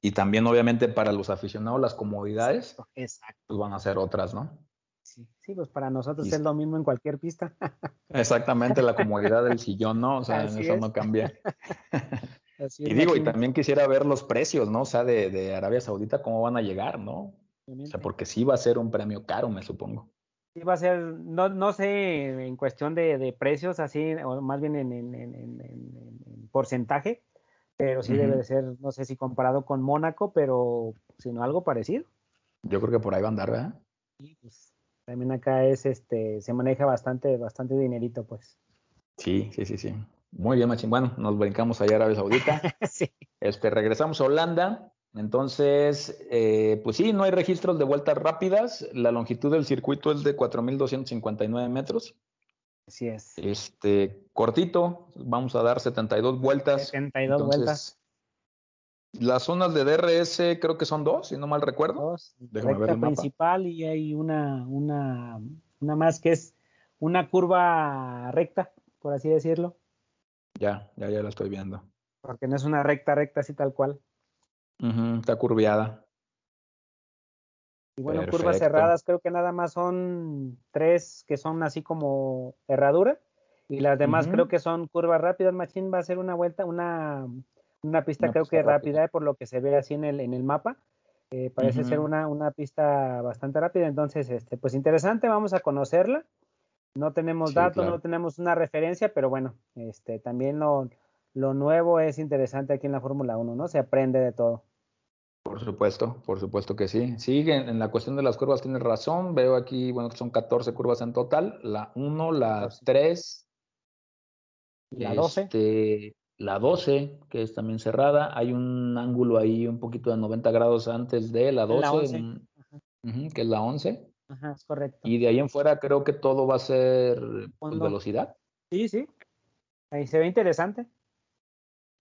[0.00, 3.42] Y también, obviamente, para los aficionados, las comodidades Exacto.
[3.46, 4.58] Pues van a ser otras, ¿no?
[5.02, 7.54] Sí, sí pues para nosotros es lo mismo en cualquier pista.
[8.08, 10.18] Exactamente, la comodidad del sillón, ¿no?
[10.18, 11.32] O sea, eso no cambia.
[12.78, 14.82] y digo, y también quisiera ver los precios, ¿no?
[14.82, 17.34] O sea, de, de Arabia Saudita, cómo van a llegar, ¿no?
[17.66, 20.10] O sea, porque sí va a ser un premio caro, me supongo.
[20.54, 24.74] Sí, va a ser, no, no sé, en cuestión de, precios, así, o más bien
[24.76, 27.22] en, porcentaje,
[27.76, 32.04] pero sí debe de ser, no sé si comparado con Mónaco, pero sino algo parecido.
[32.62, 33.80] Yo creo que por ahí va a andar, ¿verdad?
[34.18, 34.74] Sí, pues
[35.04, 38.58] también acá es, este, se maneja bastante, bastante dinerito, pues.
[39.16, 39.94] Sí, sí, sí, sí.
[40.32, 40.90] Muy bien, Machín.
[40.90, 42.62] Bueno, nos brincamos allá a Arabia Saudita.
[42.90, 43.10] sí.
[43.40, 44.92] Este, regresamos a Holanda.
[45.14, 48.88] Entonces, eh, pues sí, no hay registros de vueltas rápidas.
[48.92, 52.14] La longitud del circuito es de 4.259 metros.
[52.86, 53.36] Así es.
[53.38, 56.88] Este, cortito, vamos a dar 72 vueltas.
[56.88, 58.00] 72 vueltas.
[59.12, 62.10] Las zonas de DRS creo que son dos, si no mal recuerdo.
[62.10, 65.40] Dos, recta principal y hay una, una,
[65.80, 66.54] una más que es
[67.00, 69.76] una curva recta, por así decirlo.
[70.60, 71.82] Ya, ya, ya la estoy viendo.
[72.20, 73.98] Porque no es una recta, recta así tal cual.
[75.18, 76.04] Está curviada.
[77.96, 83.18] Y bueno, curvas cerradas creo que nada más son tres que son así como herradura.
[83.68, 85.54] Y las demás creo que son curvas rápidas.
[85.54, 87.28] Machine va a ser una vuelta, una,
[87.82, 90.42] una pista creo que rápida, por lo que se ve así en el, en el
[90.42, 90.76] mapa.
[91.30, 93.86] Eh, parece ser una, una pista bastante rápida.
[93.86, 96.24] Entonces, este, pues interesante, vamos a conocerla.
[96.94, 100.88] No tenemos datos, no tenemos una referencia, pero bueno, este, también lo,
[101.34, 103.68] lo nuevo es interesante aquí en la Fórmula 1, ¿no?
[103.68, 104.64] Se aprende de todo.
[105.50, 107.18] Por supuesto, por supuesto que sí.
[107.18, 109.34] Sí, en, la cuestión de las curvas tienes razón.
[109.34, 111.58] Veo aquí, bueno, que son 14 curvas en total.
[111.64, 113.48] La 1, la 3.
[114.90, 115.42] La 12.
[115.42, 118.30] Este, la 12, que es también cerrada.
[118.38, 122.40] Hay un ángulo ahí un poquito de 90 grados antes de la 12,
[123.34, 124.08] que es la 11.
[124.28, 125.00] Ajá, es correcto.
[125.02, 127.20] Y de ahí en fuera creo que todo va a ser
[127.58, 128.36] pues, velocidad.
[128.70, 129.08] Sí, sí.
[129.90, 130.86] Ahí se ve interesante.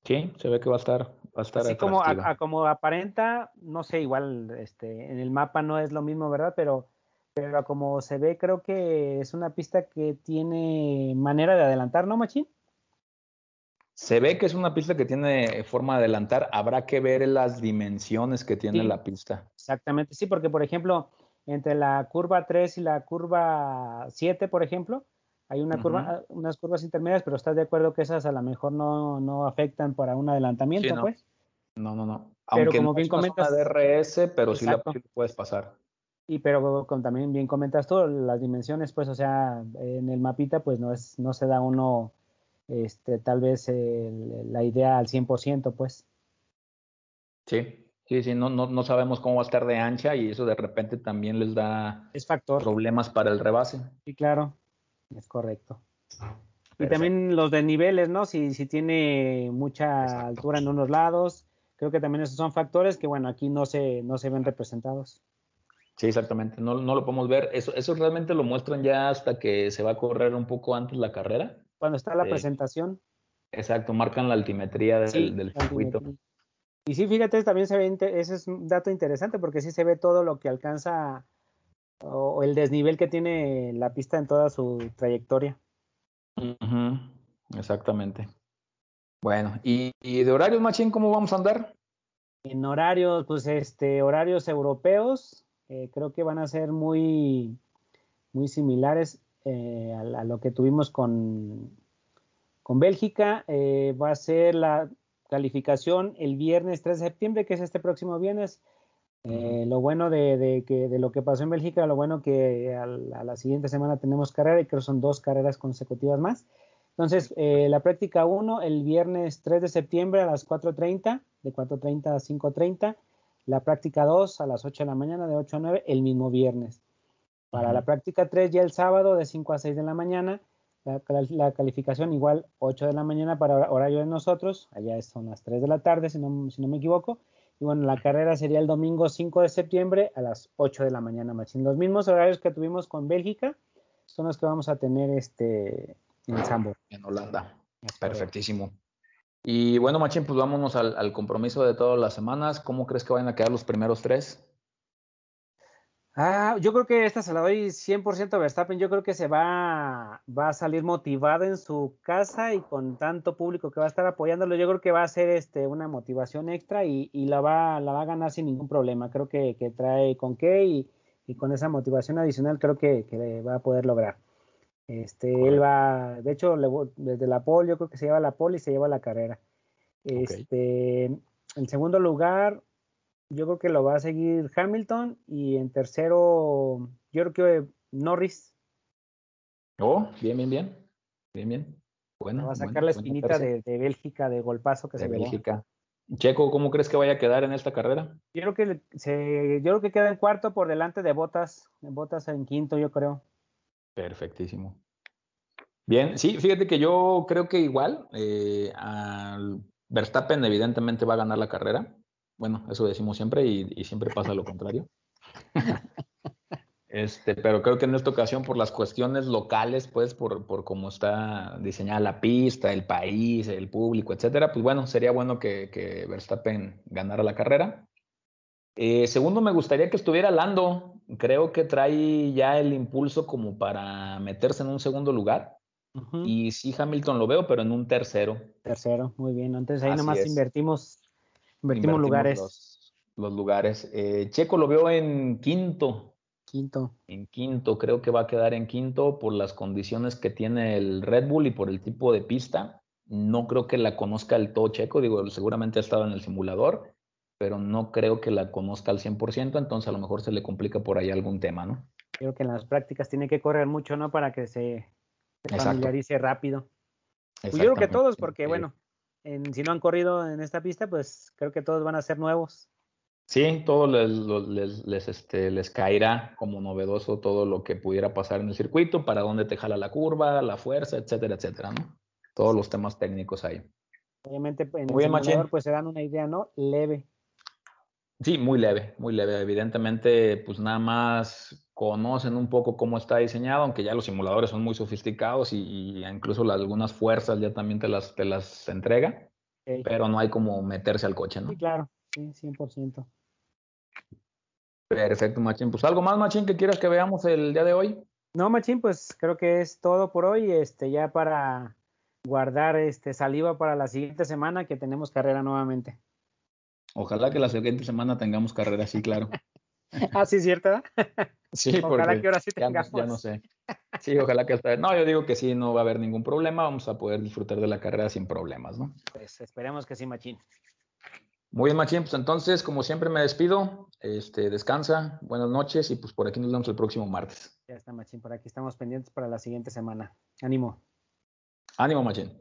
[0.04, 2.02] Sí, se ve que va a estar, va a estar Así como,
[2.38, 6.54] como aparenta, no sé, igual este, en el mapa no es lo mismo, ¿verdad?
[6.56, 6.88] Pero,
[7.34, 12.18] pero como se ve, creo que es una pista que tiene manera de adelantar, ¿no,
[12.18, 12.48] Machín?
[13.94, 16.50] Se ve que es una pista que tiene forma de adelantar.
[16.54, 19.50] Habrá que ver las dimensiones que tiene la pista.
[19.56, 21.10] Exactamente, sí, porque por ejemplo,
[21.46, 25.06] entre la curva 3 y la curva 7, por ejemplo,
[25.50, 28.42] hay una curva, ah, unas curvas intermedias, pero estás de acuerdo que esas a lo
[28.44, 31.02] mejor no, no afectan para un adelantamiento, no.
[31.02, 31.26] pues.
[31.76, 32.32] No, no, no.
[32.46, 33.52] Aunque como bien comentas.
[33.52, 34.82] DRS, pero sí la
[35.14, 35.74] puedes pasar.
[36.28, 40.60] Y pero como también bien comentas tú, las dimensiones, pues, o sea, en el mapita,
[40.60, 42.12] pues no es, no se da uno,
[42.68, 46.06] este, tal vez la idea al 100%, pues.
[47.48, 50.44] Sí, Sí, sí, no, no, no, sabemos cómo va a estar de ancha y eso
[50.44, 52.10] de repente también les da
[52.58, 53.82] problemas para el rebase.
[54.04, 54.58] Sí, claro,
[55.16, 55.82] es correcto.
[56.78, 58.26] Y también los desniveles, ¿no?
[58.26, 61.46] Si, si tiene mucha altura en unos lados,
[61.76, 65.22] creo que también esos son factores que, bueno, aquí no se, no se ven representados.
[65.98, 67.50] Sí, exactamente, no, no lo podemos ver.
[67.52, 70.98] Eso, eso realmente lo muestran ya hasta que se va a correr un poco antes
[70.98, 71.58] la carrera.
[71.78, 73.02] Cuando está la eh, presentación.
[73.52, 76.02] Exacto, marcan la altimetría del, del circuito.
[76.86, 79.98] Y sí, fíjate, también se ve, ese es un dato interesante porque sí se ve
[79.98, 81.26] todo lo que alcanza
[82.02, 85.58] o, el desnivel que tiene la pista en toda su trayectoria.
[87.58, 88.28] Exactamente.
[89.22, 91.76] Bueno, ¿y, de horarios, Machín, cómo vamos a andar?
[92.44, 97.58] En horarios, pues este, horarios europeos, eh, creo que van a ser muy,
[98.32, 101.70] muy similares eh, a, lo que tuvimos con,
[102.64, 103.44] con Bélgica.
[103.48, 104.90] Eh, va a ser la,
[105.30, 108.62] calificación el viernes 3 de septiembre, que es este próximo viernes.
[109.26, 112.86] Eh, lo bueno de, que, de lo que pasó en Bélgica, lo bueno que a
[112.86, 116.46] la, siguiente semana tenemos carrera y creo que son dos carreras consecutivas más.
[116.92, 122.08] Entonces, eh, la práctica 1 el viernes 3 de septiembre a las 4.30, de 4.30
[122.08, 122.96] a 5.30.
[123.46, 126.30] La práctica 2 a las 8 de la mañana, de 8 a 9, el mismo
[126.30, 126.82] viernes.
[127.50, 130.42] Para la práctica 3 ya el sábado de 5 a 6 de la mañana
[131.30, 135.62] la, calificación igual 8 de la mañana para horario de nosotros, allá son las 3
[135.62, 137.20] de la tarde, si no, si no me equivoco.
[137.60, 141.02] Y bueno, la carrera sería el domingo 5 de septiembre a las 8 de la
[141.02, 141.64] mañana, Machín.
[141.64, 143.58] Los mismos horarios que tuvimos con Bélgica
[144.06, 145.98] son los que vamos a tener este,
[146.28, 146.74] en Sambo.
[146.90, 147.56] En Holanda.
[148.00, 148.72] Perfectísimo.
[149.44, 152.60] Y bueno, Machín, pues vámonos al, al, compromiso de todas las semanas.
[152.60, 154.44] ¿Cómo crees que vayan a quedar los primeros tres?
[156.16, 158.80] Ah, yo creo que esta se la doy 100% a Verstappen.
[158.80, 163.38] Yo creo que se va, va a salir motivado en su casa y con tanto
[163.38, 164.56] público que va a estar apoyándolo.
[164.56, 168.02] Yo creo que va a ser este, una motivación extra y, la, va, la va
[168.02, 169.10] a ganar sin ningún problema.
[169.10, 170.90] Creo que, trae con qué y,
[171.36, 174.18] con esa motivación adicional creo que, que va a poder lograr.
[174.88, 176.58] Este, él va, de hecho,
[176.96, 179.40] desde la pole, yo creo que se lleva la pole y se lleva la carrera.
[180.04, 182.64] Este, en segundo lugar,
[183.30, 188.56] yo creo que lo va a seguir Hamilton y en tercero, yo creo que Norris.
[189.80, 190.90] Oh, bien, bien, bien.
[191.34, 191.82] Bien, bien.
[192.20, 195.64] Bueno, va a sacar la espinita de, Bélgica de golpazo que de se Bélgica.
[196.16, 198.18] Checo, ¿cómo crees que vaya a quedar en esta carrera?
[198.34, 202.28] Yo creo que se, yo creo que queda en cuarto por delante de Botas, Botas
[202.28, 203.24] en quinto, yo creo.
[203.94, 204.76] Perfectísimo.
[205.86, 211.38] Bien, sí, fíjate que yo creo que igual, eh, al Verstappen evidentemente va a ganar
[211.38, 211.96] la carrera.
[212.40, 214.88] Bueno, eso decimos siempre y, siempre pasa lo contrario.
[216.92, 220.90] Este, pero creo que en esta ocasión, por las cuestiones locales, pues, por, por cómo
[220.90, 226.08] está diseñada la pista, el país, el público, etcétera, pues bueno, sería bueno que, que
[226.08, 227.88] Verstappen ganara la carrera.
[228.76, 230.96] Eh, segundo, me gustaría que estuviera Lando.
[231.18, 235.58] Creo que trae ya el impulso como para meterse en un segundo lugar.
[236.24, 238.38] Y sí, Hamilton lo veo, pero en un tercero.
[238.62, 239.56] Tercero, muy bien.
[239.56, 241.00] Entonces ahí nomás invertimos,
[241.64, 242.94] invertimos, lugares.
[243.16, 243.90] Los, lugares.
[243.94, 246.16] Eh, Checo lo veo en quinto.
[246.46, 246.96] Quinto.
[247.08, 251.02] En quinto, creo que va a quedar en quinto por las condiciones que tiene el
[251.02, 252.82] Red Bull y por el tipo de pista.
[253.06, 256.94] No creo que la conozca el todo Checo, digo, seguramente ha estado en el simulador,
[257.38, 260.82] pero no creo que la conozca al 100%, entonces a lo mejor se le complica
[260.82, 261.88] por ahí algún tema, ¿no?
[262.12, 264.12] Creo que en las prácticas tiene que correr mucho, ¿no?
[264.12, 264.90] Para que se
[265.48, 266.68] familiarice rápido.
[267.42, 268.74] Pues yo creo que todos, porque bueno,
[269.24, 272.70] si no han corrido en esta pista, pues creo que todos van a ser nuevos.
[273.26, 278.48] Sí, todo les, les, este, les caerá como novedoso todo lo que pudiera pasar en
[278.50, 281.96] el circuito, para dónde te jala la curva, la fuerza, etcétera, etcétera, ¿no?
[282.34, 283.62] Todos los temas técnicos ahí.
[284.24, 286.52] Obviamente en el simulador, pues se dan una idea, ¿no?
[286.56, 287.06] Leve.
[288.22, 289.40] Sí, muy leve, muy leve.
[289.40, 294.62] Evidentemente, pues nada más conocen un poco cómo está diseñado, aunque ya los simuladores son
[294.62, 299.30] muy sofisticados y, incluso algunas fuerzas ya también te las, te las entrega,
[299.64, 301.50] pero no hay como meterse al coche, ¿no?
[301.52, 303.06] Sí, claro, sí, 100%.
[304.90, 305.72] Perfecto, Machín.
[305.72, 308.04] Pues algo más, Machín, que quieras que veamos el día de hoy.
[308.34, 311.78] No, Machín, pues creo que es todo por hoy, este, ya para
[312.28, 315.98] guardar este saliva para la siguiente semana que tenemos carrera nuevamente.
[316.96, 319.30] Ojalá que la siguiente semana tengamos carrera, sí, claro.
[320.14, 320.82] ah, sí, cierto.
[321.54, 322.92] sí, ojalá que ahora sí tengamos.
[322.92, 323.42] Ya, no sé.
[324.00, 326.64] Sí, ojalá que esta No, yo digo que sí, no va a haber ningún problema.
[326.64, 328.94] Vamos a poder disfrutar de la carrera sin problemas, ¿no?
[329.14, 330.38] Pues esperemos que sí, Machín.
[331.52, 332.04] Muy bien, Machín.
[332.04, 333.90] Pues entonces, como siempre, me despido.
[334.00, 337.60] Este, descansa, buenas noches y pues por aquí nos vemos el próximo martes.
[337.68, 338.22] Ya está, Machín.
[338.22, 340.16] Por aquí estamos pendientes para la siguiente semana.
[340.42, 340.82] Ánimo.
[341.78, 342.32] Ánimo, Machín.